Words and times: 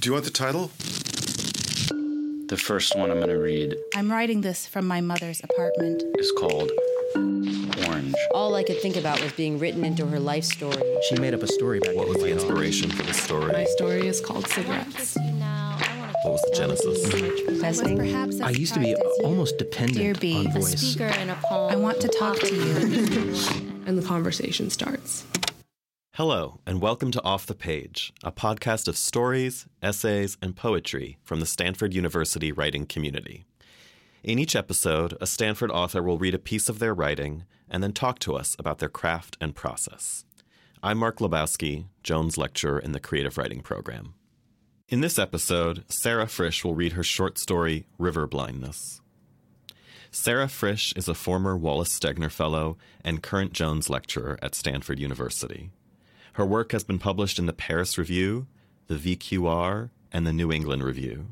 Do 0.00 0.08
you 0.08 0.14
want 0.14 0.24
the 0.24 0.30
title? 0.30 0.70
The 2.48 2.56
first 2.56 2.96
one 2.96 3.10
I'm 3.10 3.18
going 3.18 3.28
to 3.28 3.38
read 3.38 3.76
I'm 3.94 4.10
writing 4.10 4.40
this 4.40 4.66
from 4.66 4.86
my 4.86 5.02
mother's 5.02 5.42
apartment. 5.44 6.02
is 6.18 6.32
called 6.32 6.70
Orange. 7.86 8.14
All 8.32 8.54
I 8.54 8.64
could 8.64 8.80
think 8.80 8.96
about 8.96 9.20
was 9.22 9.30
being 9.32 9.58
written 9.58 9.84
into 9.84 10.06
her 10.06 10.18
life 10.18 10.44
story. 10.44 10.82
She 11.10 11.16
made 11.16 11.34
up 11.34 11.42
a 11.42 11.46
story 11.46 11.80
back 11.80 11.94
What 11.94 12.08
was 12.08 12.16
the 12.16 12.22
way 12.22 12.32
off. 12.32 12.40
inspiration 12.40 12.88
for 12.88 13.02
the 13.02 13.12
story? 13.12 13.52
My 13.52 13.64
story 13.64 14.06
is 14.06 14.22
called 14.22 14.48
Cigarettes. 14.48 15.18
What 15.18 16.32
was 16.32 16.42
the 16.48 16.54
genesis? 16.56 17.44
Professing. 17.44 17.98
Perhaps 17.98 18.40
I 18.40 18.50
used 18.50 18.72
to 18.72 18.80
be 18.80 18.94
almost 19.22 19.58
dependent 19.58 19.98
Dear 19.98 20.14
B, 20.14 20.34
on 20.34 20.46
a 20.46 20.50
voice. 20.60 20.98
I 20.98 21.76
want 21.76 22.00
to 22.00 22.08
talk 22.08 22.38
to 22.40 22.54
you. 22.54 23.36
And 23.86 23.98
the 23.98 24.06
conversation 24.06 24.70
starts. 24.70 25.24
Hello, 26.14 26.58
and 26.66 26.82
welcome 26.82 27.12
to 27.12 27.22
Off 27.22 27.46
the 27.46 27.54
Page, 27.54 28.12
a 28.24 28.32
podcast 28.32 28.88
of 28.88 28.96
stories, 28.96 29.66
essays, 29.80 30.36
and 30.42 30.56
poetry 30.56 31.18
from 31.22 31.38
the 31.38 31.46
Stanford 31.46 31.94
University 31.94 32.50
writing 32.50 32.84
community. 32.84 33.44
In 34.24 34.40
each 34.40 34.56
episode, 34.56 35.16
a 35.20 35.26
Stanford 35.26 35.70
author 35.70 36.02
will 36.02 36.18
read 36.18 36.34
a 36.34 36.38
piece 36.38 36.68
of 36.68 36.80
their 36.80 36.92
writing 36.92 37.44
and 37.70 37.80
then 37.80 37.92
talk 37.92 38.18
to 38.18 38.34
us 38.34 38.56
about 38.58 38.80
their 38.80 38.88
craft 38.88 39.36
and 39.40 39.54
process. 39.54 40.24
I'm 40.82 40.98
Mark 40.98 41.20
Lebowski, 41.20 41.84
Jones 42.02 42.36
Lecturer 42.36 42.80
in 42.80 42.90
the 42.90 42.98
Creative 42.98 43.38
Writing 43.38 43.60
Program. 43.60 44.14
In 44.88 45.02
this 45.02 45.16
episode, 45.16 45.84
Sarah 45.88 46.26
Frisch 46.26 46.64
will 46.64 46.74
read 46.74 46.94
her 46.94 47.04
short 47.04 47.38
story, 47.38 47.86
River 47.98 48.26
Blindness. 48.26 49.00
Sarah 50.10 50.48
Frisch 50.48 50.92
is 50.96 51.06
a 51.06 51.14
former 51.14 51.56
Wallace 51.56 51.96
Stegner 51.96 52.32
Fellow 52.32 52.76
and 53.04 53.22
current 53.22 53.52
Jones 53.52 53.88
Lecturer 53.88 54.40
at 54.42 54.56
Stanford 54.56 54.98
University. 54.98 55.70
Her 56.40 56.46
work 56.46 56.72
has 56.72 56.84
been 56.84 56.98
published 56.98 57.38
in 57.38 57.44
the 57.44 57.52
Paris 57.52 57.98
Review, 57.98 58.46
the 58.86 58.94
VQR, 58.94 59.90
and 60.10 60.26
the 60.26 60.32
New 60.32 60.50
England 60.50 60.82
Review. 60.82 61.26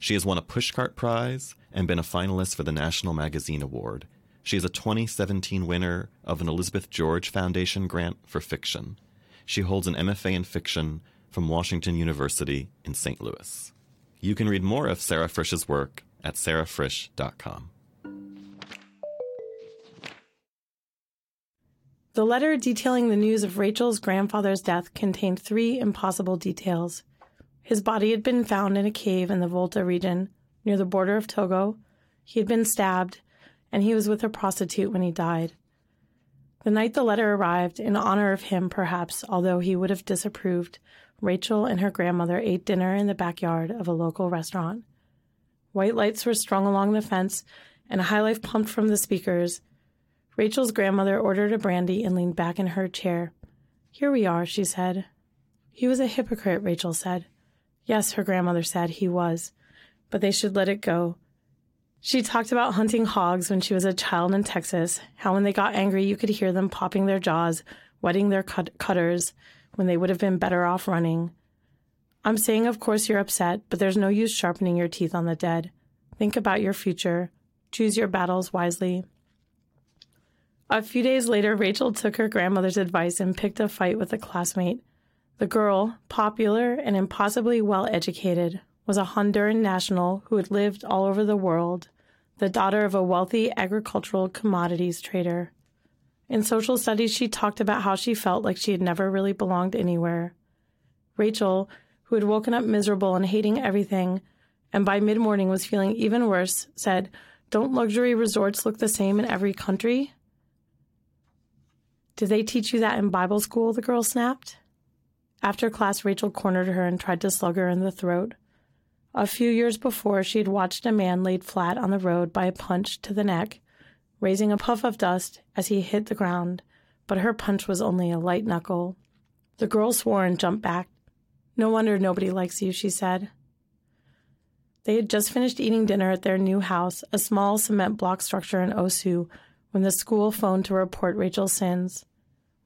She 0.00 0.14
has 0.14 0.26
won 0.26 0.38
a 0.38 0.42
Pushcart 0.42 0.96
Prize 0.96 1.54
and 1.72 1.86
been 1.86 2.00
a 2.00 2.02
finalist 2.02 2.56
for 2.56 2.64
the 2.64 2.72
National 2.72 3.14
Magazine 3.14 3.62
Award. 3.62 4.08
She 4.42 4.56
is 4.56 4.64
a 4.64 4.68
2017 4.68 5.68
winner 5.68 6.10
of 6.24 6.40
an 6.40 6.48
Elizabeth 6.48 6.90
George 6.90 7.30
Foundation 7.30 7.86
grant 7.86 8.16
for 8.26 8.40
fiction. 8.40 8.98
She 9.46 9.60
holds 9.60 9.86
an 9.86 9.94
MFA 9.94 10.32
in 10.32 10.42
fiction 10.42 11.02
from 11.30 11.48
Washington 11.48 11.94
University 11.94 12.70
in 12.84 12.94
St. 12.94 13.20
Louis. 13.20 13.72
You 14.18 14.34
can 14.34 14.48
read 14.48 14.64
more 14.64 14.88
of 14.88 15.00
Sarah 15.00 15.28
Frisch's 15.28 15.68
work 15.68 16.02
at 16.24 16.34
sarahfrisch.com. 16.34 17.70
The 22.14 22.26
letter 22.26 22.56
detailing 22.56 23.08
the 23.08 23.16
news 23.16 23.44
of 23.44 23.56
Rachel's 23.56 24.00
grandfather's 24.00 24.62
death 24.62 24.92
contained 24.94 25.38
three 25.38 25.78
impossible 25.78 26.36
details. 26.36 27.04
His 27.62 27.80
body 27.80 28.10
had 28.10 28.24
been 28.24 28.42
found 28.42 28.76
in 28.76 28.84
a 28.84 28.90
cave 28.90 29.30
in 29.30 29.38
the 29.38 29.46
Volta 29.46 29.84
region, 29.84 30.28
near 30.64 30.76
the 30.76 30.84
border 30.84 31.16
of 31.16 31.28
Togo. 31.28 31.78
He 32.24 32.40
had 32.40 32.48
been 32.48 32.64
stabbed, 32.64 33.20
and 33.70 33.84
he 33.84 33.94
was 33.94 34.08
with 34.08 34.24
a 34.24 34.28
prostitute 34.28 34.92
when 34.92 35.02
he 35.02 35.12
died. 35.12 35.52
The 36.64 36.72
night 36.72 36.94
the 36.94 37.04
letter 37.04 37.32
arrived, 37.34 37.78
in 37.78 37.94
honor 37.94 38.32
of 38.32 38.42
him 38.42 38.68
perhaps, 38.68 39.24
although 39.28 39.60
he 39.60 39.76
would 39.76 39.90
have 39.90 40.04
disapproved, 40.04 40.80
Rachel 41.20 41.64
and 41.64 41.80
her 41.80 41.92
grandmother 41.92 42.40
ate 42.40 42.64
dinner 42.64 42.92
in 42.92 43.06
the 43.06 43.14
backyard 43.14 43.70
of 43.70 43.86
a 43.86 43.92
local 43.92 44.28
restaurant. 44.28 44.82
White 45.70 45.94
lights 45.94 46.26
were 46.26 46.34
strung 46.34 46.66
along 46.66 46.90
the 46.90 47.02
fence, 47.02 47.44
and 47.88 48.00
a 48.00 48.04
high 48.04 48.20
life 48.20 48.42
pumped 48.42 48.68
from 48.68 48.88
the 48.88 48.96
speakers. 48.96 49.60
Rachel's 50.40 50.72
grandmother 50.72 51.20
ordered 51.20 51.52
a 51.52 51.58
brandy 51.58 52.02
and 52.02 52.14
leaned 52.14 52.34
back 52.34 52.58
in 52.58 52.68
her 52.68 52.88
chair. 52.88 53.34
Here 53.90 54.10
we 54.10 54.24
are, 54.24 54.46
she 54.46 54.64
said. 54.64 55.04
He 55.70 55.86
was 55.86 56.00
a 56.00 56.06
hypocrite, 56.06 56.62
Rachel 56.62 56.94
said. 56.94 57.26
Yes, 57.84 58.12
her 58.12 58.24
grandmother 58.24 58.62
said 58.62 58.88
he 58.88 59.06
was, 59.06 59.52
but 60.08 60.22
they 60.22 60.30
should 60.30 60.56
let 60.56 60.70
it 60.70 60.80
go. 60.80 61.16
She 62.00 62.22
talked 62.22 62.52
about 62.52 62.72
hunting 62.72 63.04
hogs 63.04 63.50
when 63.50 63.60
she 63.60 63.74
was 63.74 63.84
a 63.84 63.92
child 63.92 64.32
in 64.32 64.42
Texas, 64.42 64.98
how 65.16 65.34
when 65.34 65.42
they 65.42 65.52
got 65.52 65.74
angry 65.74 66.04
you 66.04 66.16
could 66.16 66.30
hear 66.30 66.52
them 66.52 66.70
popping 66.70 67.04
their 67.04 67.18
jaws, 67.18 67.62
wetting 68.00 68.30
their 68.30 68.42
cut- 68.42 68.78
cutters, 68.78 69.34
when 69.74 69.88
they 69.88 69.98
would 69.98 70.08
have 70.08 70.18
been 70.18 70.38
better 70.38 70.64
off 70.64 70.88
running. 70.88 71.32
I'm 72.24 72.38
saying, 72.38 72.66
of 72.66 72.80
course, 72.80 73.10
you're 73.10 73.18
upset, 73.18 73.60
but 73.68 73.78
there's 73.78 73.98
no 73.98 74.08
use 74.08 74.32
sharpening 74.32 74.78
your 74.78 74.88
teeth 74.88 75.14
on 75.14 75.26
the 75.26 75.36
dead. 75.36 75.70
Think 76.16 76.34
about 76.34 76.62
your 76.62 76.72
future. 76.72 77.30
Choose 77.70 77.98
your 77.98 78.08
battles 78.08 78.54
wisely. 78.54 79.04
A 80.72 80.82
few 80.82 81.02
days 81.02 81.28
later, 81.28 81.56
Rachel 81.56 81.92
took 81.92 82.16
her 82.16 82.28
grandmother's 82.28 82.76
advice 82.76 83.18
and 83.18 83.36
picked 83.36 83.58
a 83.58 83.68
fight 83.68 83.98
with 83.98 84.12
a 84.12 84.18
classmate. 84.18 84.80
The 85.38 85.48
girl, 85.48 85.98
popular 86.08 86.74
and 86.74 86.96
impossibly 86.96 87.60
well 87.60 87.88
educated, 87.90 88.60
was 88.86 88.96
a 88.96 89.02
Honduran 89.02 89.62
national 89.62 90.22
who 90.26 90.36
had 90.36 90.52
lived 90.52 90.84
all 90.84 91.06
over 91.06 91.24
the 91.24 91.36
world, 91.36 91.88
the 92.38 92.48
daughter 92.48 92.84
of 92.84 92.94
a 92.94 93.02
wealthy 93.02 93.50
agricultural 93.56 94.28
commodities 94.28 95.00
trader. 95.00 95.50
In 96.28 96.44
social 96.44 96.78
studies, 96.78 97.12
she 97.12 97.26
talked 97.26 97.58
about 97.58 97.82
how 97.82 97.96
she 97.96 98.14
felt 98.14 98.44
like 98.44 98.56
she 98.56 98.70
had 98.70 98.80
never 98.80 99.10
really 99.10 99.32
belonged 99.32 99.74
anywhere. 99.74 100.34
Rachel, 101.16 101.68
who 102.04 102.14
had 102.14 102.22
woken 102.22 102.54
up 102.54 102.64
miserable 102.64 103.16
and 103.16 103.26
hating 103.26 103.60
everything, 103.60 104.20
and 104.72 104.84
by 104.84 105.00
mid 105.00 105.18
morning 105.18 105.48
was 105.48 105.66
feeling 105.66 105.96
even 105.96 106.28
worse, 106.28 106.68
said, 106.76 107.10
Don't 107.50 107.74
luxury 107.74 108.14
resorts 108.14 108.64
look 108.64 108.78
the 108.78 108.86
same 108.86 109.18
in 109.18 109.26
every 109.26 109.52
country? 109.52 110.12
Did 112.20 112.28
they 112.28 112.42
teach 112.42 112.74
you 112.74 112.80
that 112.80 112.98
in 112.98 113.08
Bible 113.08 113.40
school? 113.40 113.72
The 113.72 113.80
girl 113.80 114.02
snapped. 114.02 114.58
After 115.42 115.70
class, 115.70 116.04
Rachel 116.04 116.30
cornered 116.30 116.68
her 116.68 116.84
and 116.84 117.00
tried 117.00 117.22
to 117.22 117.30
slug 117.30 117.56
her 117.56 117.66
in 117.66 117.80
the 117.80 117.90
throat. 117.90 118.34
A 119.14 119.26
few 119.26 119.48
years 119.50 119.78
before, 119.78 120.22
she 120.22 120.36
had 120.36 120.46
watched 120.46 120.84
a 120.84 120.92
man 120.92 121.22
laid 121.22 121.44
flat 121.44 121.78
on 121.78 121.90
the 121.90 121.98
road 121.98 122.30
by 122.30 122.44
a 122.44 122.52
punch 122.52 123.00
to 123.00 123.14
the 123.14 123.24
neck, 123.24 123.60
raising 124.20 124.52
a 124.52 124.58
puff 124.58 124.84
of 124.84 124.98
dust 124.98 125.40
as 125.56 125.68
he 125.68 125.80
hit 125.80 126.06
the 126.06 126.14
ground, 126.14 126.60
but 127.06 127.16
her 127.16 127.32
punch 127.32 127.66
was 127.66 127.80
only 127.80 128.10
a 128.10 128.18
light 128.18 128.44
knuckle. 128.44 128.98
The 129.56 129.66
girl 129.66 129.94
swore 129.94 130.26
and 130.26 130.38
jumped 130.38 130.60
back. 130.60 130.90
No 131.56 131.70
wonder 131.70 131.98
nobody 131.98 132.30
likes 132.30 132.60
you, 132.60 132.70
she 132.70 132.90
said. 132.90 133.30
They 134.84 134.96
had 134.96 135.08
just 135.08 135.32
finished 135.32 135.58
eating 135.58 135.86
dinner 135.86 136.10
at 136.10 136.20
their 136.20 136.36
new 136.36 136.60
house, 136.60 137.02
a 137.14 137.18
small 137.18 137.56
cement 137.56 137.96
block 137.96 138.20
structure 138.20 138.60
in 138.60 138.72
Osu, 138.72 139.26
when 139.70 139.84
the 139.84 139.90
school 139.90 140.30
phoned 140.30 140.66
to 140.66 140.74
report 140.74 141.16
Rachel's 141.16 141.54
sins. 141.54 142.04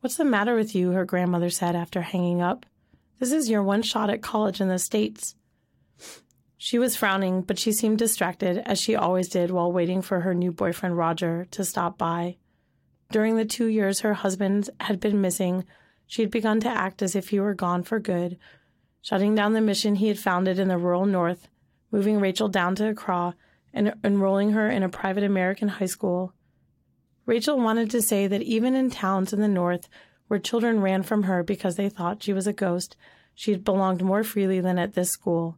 What's 0.04 0.16
the 0.16 0.24
matter 0.26 0.54
with 0.54 0.74
you? 0.74 0.90
her 0.90 1.06
grandmother 1.06 1.48
said 1.48 1.74
after 1.74 2.02
hanging 2.02 2.42
up. 2.42 2.66
This 3.20 3.32
is 3.32 3.48
your 3.48 3.62
one 3.62 3.80
shot 3.80 4.10
at 4.10 4.20
college 4.20 4.60
in 4.60 4.68
the 4.68 4.78
States. 4.78 5.34
She 6.58 6.78
was 6.78 6.94
frowning, 6.94 7.40
but 7.40 7.58
she 7.58 7.72
seemed 7.72 7.96
distracted, 7.96 8.58
as 8.66 8.78
she 8.78 8.94
always 8.94 9.30
did 9.30 9.50
while 9.50 9.72
waiting 9.72 10.02
for 10.02 10.20
her 10.20 10.34
new 10.34 10.52
boyfriend 10.52 10.98
Roger 10.98 11.46
to 11.52 11.64
stop 11.64 11.96
by. 11.96 12.36
During 13.12 13.36
the 13.36 13.46
two 13.46 13.64
years 13.64 14.00
her 14.00 14.12
husband 14.12 14.68
had 14.78 15.00
been 15.00 15.22
missing, 15.22 15.64
she 16.06 16.20
had 16.20 16.30
begun 16.30 16.60
to 16.60 16.68
act 16.68 17.00
as 17.00 17.16
if 17.16 17.30
he 17.30 17.40
were 17.40 17.54
gone 17.54 17.82
for 17.82 17.98
good, 17.98 18.36
shutting 19.00 19.34
down 19.34 19.54
the 19.54 19.62
mission 19.62 19.94
he 19.94 20.08
had 20.08 20.18
founded 20.18 20.58
in 20.58 20.68
the 20.68 20.76
rural 20.76 21.06
north, 21.06 21.48
moving 21.90 22.20
Rachel 22.20 22.48
down 22.48 22.74
to 22.74 22.90
Accra, 22.90 23.36
and 23.72 23.94
enrolling 24.04 24.50
her 24.50 24.68
in 24.68 24.82
a 24.82 24.90
private 24.90 25.24
American 25.24 25.68
high 25.68 25.86
school. 25.86 26.34
Rachel 27.26 27.58
wanted 27.58 27.90
to 27.90 28.02
say 28.02 28.26
that 28.26 28.42
even 28.42 28.74
in 28.74 28.90
towns 28.90 29.32
in 29.32 29.40
the 29.40 29.48
north 29.48 29.88
where 30.28 30.40
children 30.40 30.80
ran 30.80 31.02
from 31.02 31.24
her 31.24 31.42
because 31.42 31.76
they 31.76 31.88
thought 31.88 32.22
she 32.22 32.32
was 32.32 32.46
a 32.46 32.52
ghost, 32.52 32.96
she 33.34 33.56
belonged 33.56 34.02
more 34.02 34.22
freely 34.22 34.60
than 34.60 34.78
at 34.78 34.94
this 34.94 35.10
school. 35.10 35.56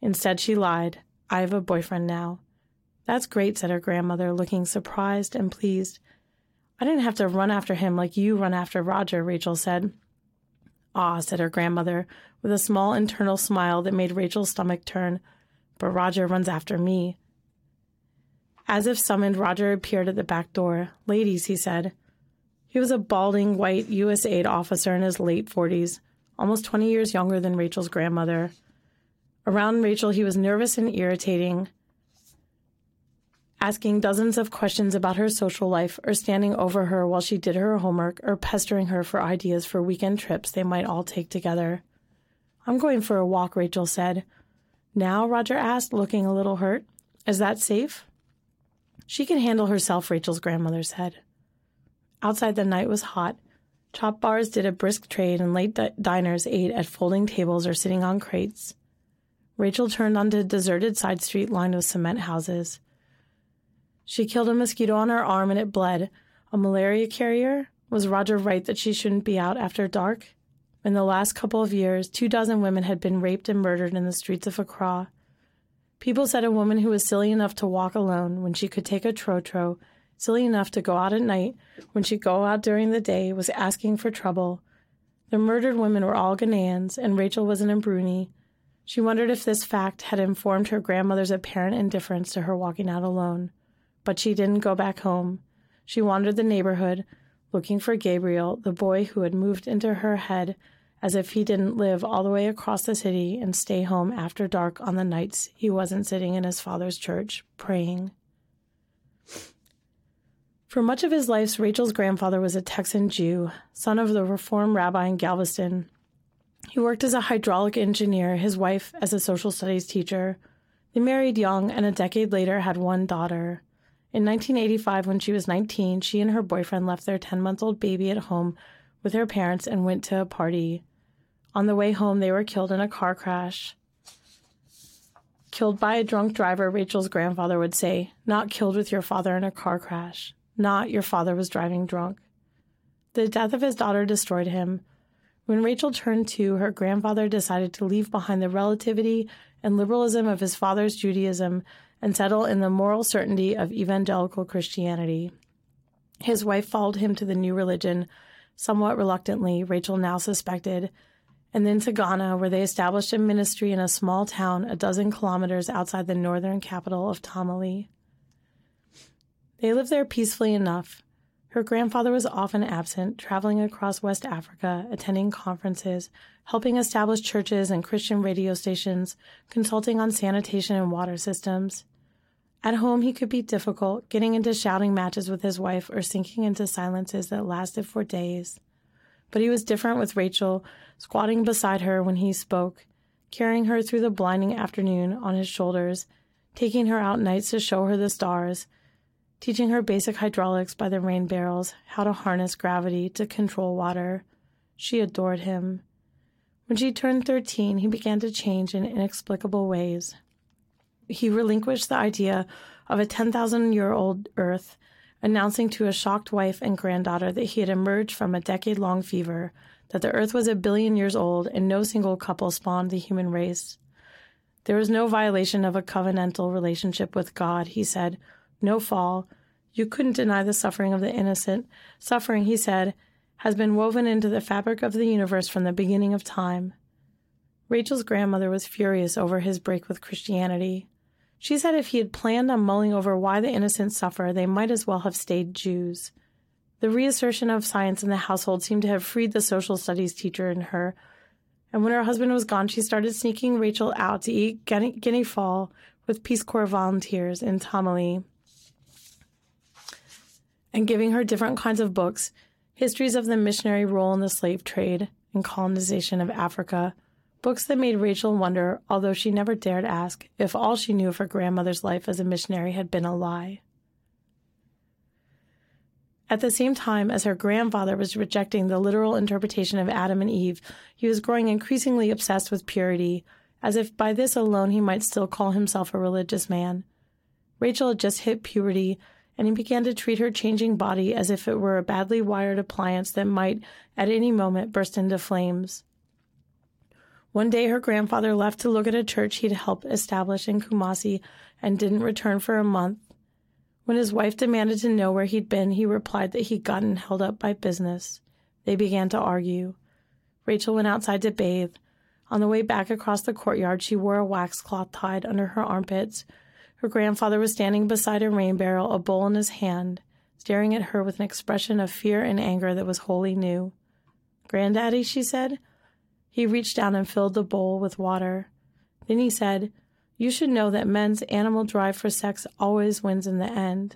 Instead, 0.00 0.40
she 0.40 0.54
lied. 0.54 1.00
I 1.30 1.40
have 1.40 1.52
a 1.52 1.60
boyfriend 1.60 2.06
now. 2.06 2.40
That's 3.06 3.26
great, 3.26 3.58
said 3.58 3.70
her 3.70 3.80
grandmother, 3.80 4.32
looking 4.32 4.64
surprised 4.64 5.34
and 5.34 5.50
pleased. 5.50 5.98
I 6.80 6.84
didn't 6.84 7.04
have 7.04 7.14
to 7.16 7.28
run 7.28 7.50
after 7.50 7.74
him 7.74 7.96
like 7.96 8.16
you 8.16 8.36
run 8.36 8.54
after 8.54 8.82
Roger, 8.82 9.22
Rachel 9.22 9.56
said. 9.56 9.92
Ah, 10.94 11.20
said 11.20 11.40
her 11.40 11.48
grandmother, 11.48 12.06
with 12.42 12.52
a 12.52 12.58
small 12.58 12.94
internal 12.94 13.36
smile 13.36 13.82
that 13.82 13.94
made 13.94 14.12
Rachel's 14.12 14.50
stomach 14.50 14.84
turn. 14.84 15.20
But 15.78 15.90
Roger 15.90 16.26
runs 16.26 16.48
after 16.48 16.78
me. 16.78 17.18
As 18.74 18.88
if 18.88 18.98
summoned, 18.98 19.36
Roger 19.36 19.72
appeared 19.72 20.08
at 20.08 20.16
the 20.16 20.24
back 20.24 20.52
door. 20.52 20.90
Ladies, 21.06 21.44
he 21.44 21.54
said. 21.54 21.92
He 22.66 22.80
was 22.80 22.90
a 22.90 22.98
balding, 22.98 23.56
white 23.56 23.88
U.S. 23.88 24.26
aid 24.26 24.46
officer 24.46 24.96
in 24.96 25.02
his 25.02 25.20
late 25.20 25.48
40s, 25.48 26.00
almost 26.36 26.64
20 26.64 26.90
years 26.90 27.14
younger 27.14 27.38
than 27.38 27.54
Rachel's 27.54 27.86
grandmother. 27.86 28.50
Around 29.46 29.82
Rachel, 29.82 30.10
he 30.10 30.24
was 30.24 30.36
nervous 30.36 30.76
and 30.76 30.92
irritating, 30.92 31.68
asking 33.60 34.00
dozens 34.00 34.38
of 34.38 34.50
questions 34.50 34.96
about 34.96 35.18
her 35.18 35.28
social 35.28 35.68
life 35.68 36.00
or 36.02 36.12
standing 36.12 36.56
over 36.56 36.86
her 36.86 37.06
while 37.06 37.20
she 37.20 37.38
did 37.38 37.54
her 37.54 37.78
homework 37.78 38.18
or 38.24 38.36
pestering 38.36 38.88
her 38.88 39.04
for 39.04 39.22
ideas 39.22 39.64
for 39.64 39.80
weekend 39.80 40.18
trips 40.18 40.50
they 40.50 40.64
might 40.64 40.84
all 40.84 41.04
take 41.04 41.30
together. 41.30 41.84
I'm 42.66 42.78
going 42.78 43.02
for 43.02 43.18
a 43.18 43.26
walk, 43.26 43.54
Rachel 43.54 43.86
said. 43.86 44.24
Now? 44.96 45.28
Roger 45.28 45.54
asked, 45.54 45.92
looking 45.92 46.26
a 46.26 46.34
little 46.34 46.56
hurt. 46.56 46.84
Is 47.24 47.38
that 47.38 47.60
safe? 47.60 48.04
She 49.06 49.26
can 49.26 49.38
handle 49.38 49.66
herself, 49.66 50.10
Rachel's 50.10 50.40
grandmother 50.40 50.82
said. 50.82 51.16
Outside 52.22 52.56
the 52.56 52.64
night 52.64 52.88
was 52.88 53.02
hot. 53.02 53.36
Chop 53.92 54.20
bars 54.20 54.48
did 54.48 54.66
a 54.66 54.72
brisk 54.72 55.08
trade, 55.08 55.40
and 55.40 55.54
late 55.54 55.74
di- 55.74 55.92
diners 56.00 56.46
ate 56.46 56.72
at 56.72 56.86
folding 56.86 57.26
tables 57.26 57.66
or 57.66 57.74
sitting 57.74 58.02
on 58.02 58.18
crates. 58.18 58.74
Rachel 59.56 59.88
turned 59.88 60.18
onto 60.18 60.38
a 60.38 60.44
deserted 60.44 60.96
side 60.96 61.22
street 61.22 61.50
lined 61.50 61.74
with 61.74 61.84
cement 61.84 62.20
houses. 62.20 62.80
She 64.04 64.26
killed 64.26 64.48
a 64.48 64.54
mosquito 64.54 64.96
on 64.96 65.10
her 65.10 65.24
arm 65.24 65.50
and 65.50 65.60
it 65.60 65.70
bled. 65.70 66.10
A 66.52 66.58
malaria 66.58 67.06
carrier? 67.06 67.68
Was 67.90 68.08
Roger 68.08 68.36
right 68.36 68.64
that 68.64 68.78
she 68.78 68.92
shouldn't 68.92 69.24
be 69.24 69.38
out 69.38 69.56
after 69.56 69.86
dark? 69.86 70.34
In 70.84 70.94
the 70.94 71.04
last 71.04 71.34
couple 71.34 71.62
of 71.62 71.72
years, 71.72 72.08
two 72.08 72.28
dozen 72.28 72.60
women 72.60 72.82
had 72.82 73.00
been 73.00 73.20
raped 73.20 73.48
and 73.48 73.60
murdered 73.62 73.94
in 73.94 74.04
the 74.04 74.12
streets 74.12 74.46
of 74.46 74.58
Accra. 74.58 75.10
People 76.04 76.26
said 76.26 76.44
a 76.44 76.50
woman 76.50 76.76
who 76.76 76.90
was 76.90 77.02
silly 77.02 77.32
enough 77.32 77.54
to 77.54 77.66
walk 77.66 77.94
alone 77.94 78.42
when 78.42 78.52
she 78.52 78.68
could 78.68 78.84
take 78.84 79.06
a 79.06 79.12
trotro, 79.14 79.78
silly 80.18 80.44
enough 80.44 80.70
to 80.72 80.82
go 80.82 80.98
out 80.98 81.14
at 81.14 81.22
night 81.22 81.56
when 81.92 82.04
she'd 82.04 82.20
go 82.20 82.44
out 82.44 82.62
during 82.62 82.90
the 82.90 83.00
day, 83.00 83.32
was 83.32 83.48
asking 83.48 83.96
for 83.96 84.10
trouble. 84.10 84.60
The 85.30 85.38
murdered 85.38 85.76
women 85.76 86.04
were 86.04 86.14
all 86.14 86.36
Ghanaians, 86.36 86.98
and 86.98 87.16
Rachel 87.16 87.46
was 87.46 87.62
an 87.62 87.70
Imbruni. 87.70 88.28
She 88.84 89.00
wondered 89.00 89.30
if 89.30 89.46
this 89.46 89.64
fact 89.64 90.02
had 90.02 90.20
informed 90.20 90.68
her 90.68 90.78
grandmother's 90.78 91.30
apparent 91.30 91.74
indifference 91.74 92.34
to 92.34 92.42
her 92.42 92.54
walking 92.54 92.90
out 92.90 93.02
alone. 93.02 93.50
But 94.04 94.18
she 94.18 94.34
didn't 94.34 94.60
go 94.60 94.74
back 94.74 95.00
home. 95.00 95.40
She 95.86 96.02
wandered 96.02 96.36
the 96.36 96.42
neighborhood, 96.42 97.06
looking 97.50 97.78
for 97.78 97.96
Gabriel, 97.96 98.56
the 98.56 98.72
boy 98.72 99.04
who 99.04 99.22
had 99.22 99.32
moved 99.32 99.66
into 99.66 99.94
her 99.94 100.16
head 100.16 100.54
as 101.04 101.14
if 101.14 101.32
he 101.32 101.44
didn't 101.44 101.76
live 101.76 102.02
all 102.02 102.22
the 102.22 102.30
way 102.30 102.46
across 102.46 102.84
the 102.84 102.94
city 102.94 103.36
and 103.36 103.54
stay 103.54 103.82
home 103.82 104.10
after 104.10 104.48
dark 104.48 104.80
on 104.80 104.96
the 104.96 105.04
nights 105.04 105.50
he 105.54 105.68
wasn't 105.68 106.06
sitting 106.06 106.32
in 106.32 106.44
his 106.44 106.62
father's 106.62 106.96
church 106.96 107.44
praying. 107.58 108.10
For 110.66 110.82
much 110.82 111.04
of 111.04 111.12
his 111.12 111.28
life, 111.28 111.58
Rachel's 111.58 111.92
grandfather 111.92 112.40
was 112.40 112.56
a 112.56 112.62
Texan 112.62 113.10
Jew, 113.10 113.50
son 113.74 113.98
of 113.98 114.14
the 114.14 114.24
Reform 114.24 114.74
rabbi 114.74 115.06
in 115.08 115.18
Galveston. 115.18 115.90
He 116.70 116.80
worked 116.80 117.04
as 117.04 117.12
a 117.12 117.20
hydraulic 117.20 117.76
engineer, 117.76 118.36
his 118.36 118.56
wife 118.56 118.94
as 119.02 119.12
a 119.12 119.20
social 119.20 119.50
studies 119.50 119.86
teacher. 119.86 120.38
They 120.94 121.00
married 121.00 121.36
young 121.36 121.70
and 121.70 121.84
a 121.84 121.92
decade 121.92 122.32
later 122.32 122.60
had 122.60 122.78
one 122.78 123.04
daughter. 123.04 123.62
In 124.14 124.24
1985, 124.24 125.06
when 125.06 125.18
she 125.18 125.32
was 125.32 125.46
19, 125.46 126.00
she 126.00 126.22
and 126.22 126.30
her 126.30 126.42
boyfriend 126.42 126.86
left 126.86 127.04
their 127.04 127.18
10 127.18 127.42
month 127.42 127.62
old 127.62 127.78
baby 127.78 128.10
at 128.10 128.16
home 128.16 128.56
with 129.02 129.12
her 129.12 129.26
parents 129.26 129.66
and 129.66 129.84
went 129.84 130.02
to 130.04 130.22
a 130.22 130.24
party. 130.24 130.82
On 131.54 131.66
the 131.66 131.76
way 131.76 131.92
home, 131.92 132.20
they 132.20 132.32
were 132.32 132.44
killed 132.44 132.72
in 132.72 132.80
a 132.80 132.88
car 132.88 133.14
crash. 133.14 133.76
Killed 135.50 135.78
by 135.78 135.94
a 135.94 136.04
drunk 136.04 136.32
driver, 136.32 136.68
Rachel's 136.68 137.08
grandfather 137.08 137.60
would 137.60 137.74
say, 137.74 138.12
Not 138.26 138.50
killed 138.50 138.74
with 138.74 138.90
your 138.90 139.02
father 139.02 139.36
in 139.36 139.44
a 139.44 139.52
car 139.52 139.78
crash. 139.78 140.34
Not 140.56 140.90
your 140.90 141.02
father 141.02 141.36
was 141.36 141.48
driving 141.48 141.86
drunk. 141.86 142.18
The 143.12 143.28
death 143.28 143.52
of 143.52 143.60
his 143.60 143.76
daughter 143.76 144.04
destroyed 144.04 144.48
him. 144.48 144.80
When 145.46 145.62
Rachel 145.62 145.92
turned 145.92 146.26
two, 146.26 146.56
her 146.56 146.72
grandfather 146.72 147.28
decided 147.28 147.72
to 147.74 147.84
leave 147.84 148.10
behind 148.10 148.42
the 148.42 148.48
relativity 148.48 149.28
and 149.62 149.76
liberalism 149.76 150.26
of 150.26 150.40
his 150.40 150.56
father's 150.56 150.96
Judaism 150.96 151.62
and 152.02 152.16
settle 152.16 152.44
in 152.44 152.60
the 152.60 152.68
moral 152.68 153.04
certainty 153.04 153.56
of 153.56 153.70
evangelical 153.70 154.44
Christianity. 154.44 155.30
His 156.20 156.44
wife 156.44 156.66
followed 156.66 156.96
him 156.96 157.14
to 157.14 157.24
the 157.24 157.34
new 157.34 157.54
religion, 157.54 158.08
somewhat 158.56 158.96
reluctantly, 158.96 159.62
Rachel 159.62 159.96
now 159.96 160.18
suspected, 160.18 160.90
and 161.54 161.64
then 161.64 161.78
to 161.80 161.92
Ghana, 161.92 162.36
where 162.36 162.50
they 162.50 162.62
established 162.62 163.12
a 163.12 163.18
ministry 163.18 163.70
in 163.70 163.78
a 163.78 163.86
small 163.86 164.26
town 164.26 164.64
a 164.64 164.74
dozen 164.74 165.12
kilometers 165.12 165.70
outside 165.70 166.08
the 166.08 166.14
northern 166.14 166.60
capital 166.60 167.08
of 167.08 167.22
Tamale. 167.22 167.88
They 169.60 169.72
lived 169.72 169.88
there 169.88 170.04
peacefully 170.04 170.52
enough. 170.52 171.02
Her 171.50 171.62
grandfather 171.62 172.10
was 172.10 172.26
often 172.26 172.64
absent, 172.64 173.18
traveling 173.18 173.60
across 173.60 174.02
West 174.02 174.26
Africa, 174.26 174.88
attending 174.90 175.30
conferences, 175.30 176.10
helping 176.46 176.76
establish 176.76 177.22
churches 177.22 177.70
and 177.70 177.84
Christian 177.84 178.20
radio 178.20 178.54
stations, 178.54 179.16
consulting 179.48 180.00
on 180.00 180.10
sanitation 180.10 180.74
and 180.74 180.90
water 180.90 181.16
systems. 181.16 181.84
At 182.64 182.74
home, 182.74 183.02
he 183.02 183.12
could 183.12 183.28
be 183.28 183.42
difficult, 183.42 184.08
getting 184.08 184.34
into 184.34 184.52
shouting 184.54 184.92
matches 184.92 185.30
with 185.30 185.42
his 185.42 185.60
wife 185.60 185.88
or 185.88 186.02
sinking 186.02 186.42
into 186.42 186.66
silences 186.66 187.28
that 187.28 187.46
lasted 187.46 187.86
for 187.86 188.02
days. 188.02 188.58
But 189.30 189.42
he 189.42 189.50
was 189.50 189.64
different 189.64 189.98
with 189.98 190.16
Rachel, 190.16 190.64
squatting 190.98 191.44
beside 191.44 191.80
her 191.80 192.02
when 192.02 192.16
he 192.16 192.32
spoke, 192.32 192.86
carrying 193.30 193.64
her 193.64 193.82
through 193.82 194.00
the 194.00 194.10
blinding 194.10 194.54
afternoon 194.54 195.12
on 195.12 195.34
his 195.34 195.48
shoulders, 195.48 196.06
taking 196.54 196.86
her 196.86 196.98
out 196.98 197.20
nights 197.20 197.50
to 197.50 197.60
show 197.60 197.86
her 197.86 197.96
the 197.96 198.10
stars, 198.10 198.66
teaching 199.40 199.70
her 199.70 199.82
basic 199.82 200.16
hydraulics 200.16 200.74
by 200.74 200.88
the 200.88 201.00
rain 201.00 201.26
barrels, 201.26 201.74
how 201.86 202.04
to 202.04 202.12
harness 202.12 202.54
gravity 202.54 203.08
to 203.10 203.26
control 203.26 203.76
water. 203.76 204.24
She 204.76 205.00
adored 205.00 205.40
him. 205.40 205.82
When 206.66 206.76
she 206.76 206.92
turned 206.92 207.26
13, 207.26 207.78
he 207.78 207.86
began 207.86 208.20
to 208.20 208.30
change 208.30 208.74
in 208.74 208.86
inexplicable 208.86 209.68
ways. 209.68 210.14
He 211.08 211.28
relinquished 211.28 211.88
the 211.88 211.96
idea 211.96 212.46
of 212.88 212.98
a 212.98 213.06
10,000 213.06 213.72
year 213.72 213.92
old 213.92 214.28
Earth, 214.36 214.76
announcing 215.24 215.70
to 215.70 215.86
a 215.86 215.92
shocked 215.92 216.32
wife 216.32 216.58
and 216.60 216.76
granddaughter 216.76 217.32
that 217.32 217.44
he 217.44 217.60
had 217.60 217.70
emerged 217.70 218.14
from 218.14 218.34
a 218.34 218.40
decade 218.40 218.78
long 218.78 219.00
fever 219.00 219.54
that 219.88 220.02
the 220.02 220.10
earth 220.10 220.34
was 220.34 220.46
a 220.46 220.54
billion 220.54 220.96
years 220.96 221.16
old 221.16 221.48
and 221.48 221.66
no 221.66 221.82
single 221.82 222.14
couple 222.14 222.50
spawned 222.50 222.90
the 222.90 222.98
human 222.98 223.30
race. 223.30 223.78
There 224.64 224.76
was 224.76 224.90
no 224.90 225.06
violation 225.06 225.64
of 225.64 225.76
a 225.76 225.82
covenantal 225.82 226.52
relationship 226.52 227.16
with 227.16 227.34
God, 227.34 227.68
he 227.68 227.84
said, 227.84 228.18
no 228.60 228.78
fall. 228.78 229.26
You 229.72 229.86
couldn't 229.86 230.16
deny 230.16 230.42
the 230.42 230.52
suffering 230.52 230.92
of 230.92 231.00
the 231.00 231.12
innocent. 231.12 231.68
Suffering, 231.98 232.44
he 232.44 232.58
said, 232.58 232.92
has 233.36 233.54
been 233.54 233.76
woven 233.76 234.06
into 234.06 234.28
the 234.28 234.42
fabric 234.42 234.82
of 234.82 234.92
the 234.92 235.06
universe 235.06 235.48
from 235.48 235.64
the 235.64 235.72
beginning 235.72 236.12
of 236.12 236.22
time. 236.22 236.74
Rachel's 237.70 238.02
grandmother 238.02 238.50
was 238.50 238.66
furious 238.66 239.16
over 239.16 239.40
his 239.40 239.58
break 239.58 239.88
with 239.88 240.02
Christianity. 240.02 240.86
She 241.38 241.58
said 241.58 241.74
if 241.74 241.88
he 241.88 241.98
had 241.98 242.12
planned 242.12 242.50
on 242.50 242.60
mulling 242.60 242.94
over 242.94 243.16
why 243.16 243.40
the 243.40 243.50
innocent 243.50 243.92
suffer, 243.92 244.32
they 244.32 244.46
might 244.46 244.70
as 244.70 244.86
well 244.86 245.00
have 245.00 245.16
stayed 245.16 245.54
Jews. 245.54 246.12
The 246.80 246.90
reassertion 246.90 247.50
of 247.50 247.64
science 247.64 248.02
in 248.02 248.10
the 248.10 248.16
household 248.16 248.62
seemed 248.62 248.82
to 248.82 248.88
have 248.88 249.04
freed 249.04 249.32
the 249.32 249.40
social 249.40 249.76
studies 249.76 250.14
teacher 250.14 250.50
in 250.50 250.60
her. 250.60 250.94
And 251.72 251.82
when 251.82 251.92
her 251.92 252.04
husband 252.04 252.32
was 252.32 252.44
gone, 252.44 252.68
she 252.68 252.82
started 252.82 253.14
sneaking 253.14 253.58
Rachel 253.58 253.92
out 253.96 254.22
to 254.22 254.32
eat 254.32 254.64
guinea, 254.64 254.92
guinea 254.92 255.24
fowl 255.24 255.72
with 256.06 256.22
Peace 256.22 256.42
Corps 256.42 256.66
volunteers 256.66 257.42
in 257.42 257.58
Tamale 257.58 258.22
and 260.74 260.88
giving 260.88 261.12
her 261.12 261.24
different 261.24 261.56
kinds 261.56 261.80
of 261.80 261.94
books 261.94 262.32
histories 262.74 263.14
of 263.14 263.26
the 263.26 263.36
missionary 263.36 263.84
role 263.84 264.12
in 264.12 264.20
the 264.20 264.28
slave 264.28 264.64
trade 264.64 265.08
and 265.32 265.44
colonization 265.44 266.20
of 266.20 266.28
Africa, 266.30 266.94
books 267.44 267.66
that 267.66 267.76
made 267.76 267.96
Rachel 267.96 268.34
wonder, 268.34 268.80
although 268.88 269.12
she 269.12 269.30
never 269.30 269.54
dared 269.54 269.84
ask, 269.84 270.26
if 270.38 270.56
all 270.56 270.76
she 270.76 270.94
knew 270.94 271.08
of 271.08 271.18
her 271.18 271.26
grandmother's 271.26 271.84
life 271.84 272.08
as 272.08 272.18
a 272.18 272.24
missionary 272.24 272.72
had 272.72 272.90
been 272.90 273.04
a 273.04 273.14
lie. 273.14 273.60
At 276.30 276.40
the 276.40 276.50
same 276.50 276.74
time 276.74 277.10
as 277.10 277.24
her 277.24 277.34
grandfather 277.34 277.98
was 277.98 278.16
rejecting 278.16 278.68
the 278.68 278.78
literal 278.78 279.14
interpretation 279.14 279.78
of 279.78 279.90
Adam 279.90 280.22
and 280.22 280.30
Eve, 280.30 280.62
he 280.96 281.06
was 281.06 281.20
growing 281.20 281.48
increasingly 281.48 282.10
obsessed 282.10 282.50
with 282.50 282.64
purity, 282.64 283.26
as 283.62 283.76
if 283.76 283.94
by 283.94 284.14
this 284.14 284.34
alone 284.34 284.70
he 284.70 284.80
might 284.80 285.02
still 285.02 285.26
call 285.26 285.50
himself 285.50 285.92
a 285.92 285.98
religious 285.98 286.48
man. 286.48 286.82
Rachel 287.60 287.88
had 287.88 288.00
just 288.00 288.22
hit 288.22 288.42
puberty, 288.42 288.98
and 289.36 289.46
he 289.46 289.52
began 289.52 289.84
to 289.84 289.92
treat 289.92 290.18
her 290.18 290.30
changing 290.30 290.78
body 290.78 291.14
as 291.14 291.28
if 291.28 291.46
it 291.46 291.60
were 291.60 291.76
a 291.76 291.82
badly 291.82 292.22
wired 292.22 292.58
appliance 292.58 293.10
that 293.10 293.26
might, 293.26 293.60
at 293.98 294.08
any 294.08 294.32
moment, 294.32 294.72
burst 294.72 294.96
into 294.96 295.18
flames. 295.18 295.84
One 297.34 297.50
day 297.50 297.66
her 297.66 297.80
grandfather 297.80 298.32
left 298.32 298.60
to 298.60 298.68
look 298.68 298.86
at 298.86 298.94
a 298.94 299.02
church 299.02 299.38
he'd 299.38 299.50
helped 299.50 299.84
establish 299.86 300.46
in 300.46 300.60
Kumasi 300.60 301.20
and 301.60 301.76
didn't 301.76 302.04
return 302.04 302.38
for 302.38 302.58
a 302.58 302.62
month. 302.62 302.98
When 303.86 303.96
his 303.96 304.12
wife 304.12 304.36
demanded 304.36 304.78
to 304.82 304.88
know 304.88 305.10
where 305.10 305.24
he'd 305.24 305.48
been, 305.48 305.72
he 305.72 305.84
replied 305.84 306.30
that 306.30 306.42
he'd 306.42 306.62
gotten 306.62 306.94
held 306.94 307.20
up 307.20 307.40
by 307.40 307.54
business. 307.54 308.20
They 308.66 308.76
began 308.76 309.08
to 309.08 309.18
argue. 309.18 309.74
Rachel 310.46 310.76
went 310.76 310.86
outside 310.86 311.22
to 311.22 311.32
bathe. 311.32 311.74
On 312.30 312.38
the 312.38 312.46
way 312.46 312.62
back 312.62 312.88
across 312.88 313.22
the 313.22 313.34
courtyard, 313.34 313.82
she 313.82 313.96
wore 313.96 314.18
a 314.18 314.24
wax 314.24 314.62
cloth 314.62 314.92
tied 314.92 315.26
under 315.26 315.48
her 315.48 315.64
armpits. 315.64 316.24
Her 316.76 316.88
grandfather 316.88 317.40
was 317.40 317.50
standing 317.50 317.88
beside 317.88 318.22
a 318.22 318.30
rain 318.30 318.56
barrel, 318.56 318.92
a 318.92 319.00
bowl 319.00 319.26
in 319.26 319.34
his 319.34 319.48
hand, 319.48 320.00
staring 320.38 320.72
at 320.72 320.82
her 320.82 321.02
with 321.02 321.18
an 321.18 321.24
expression 321.24 321.80
of 321.80 321.90
fear 321.90 322.22
and 322.22 322.38
anger 322.38 322.76
that 322.76 322.86
was 322.86 322.98
wholly 322.98 323.34
new. 323.34 323.72
Granddaddy, 324.46 325.02
she 325.02 325.24
said. 325.24 325.58
He 326.34 326.46
reached 326.46 326.74
down 326.74 326.96
and 326.96 327.08
filled 327.08 327.34
the 327.34 327.44
bowl 327.44 327.78
with 327.78 327.96
water. 327.96 328.48
Then 329.06 329.20
he 329.20 329.30
said, 329.30 329.70
you 330.16 330.32
should 330.32 330.50
know 330.50 330.68
that 330.68 330.88
men's 330.88 331.22
animal 331.22 331.62
drive 331.62 331.96
for 331.96 332.10
sex 332.10 332.44
always 332.58 333.04
wins 333.04 333.28
in 333.28 333.38
the 333.38 333.48
end. 333.48 333.94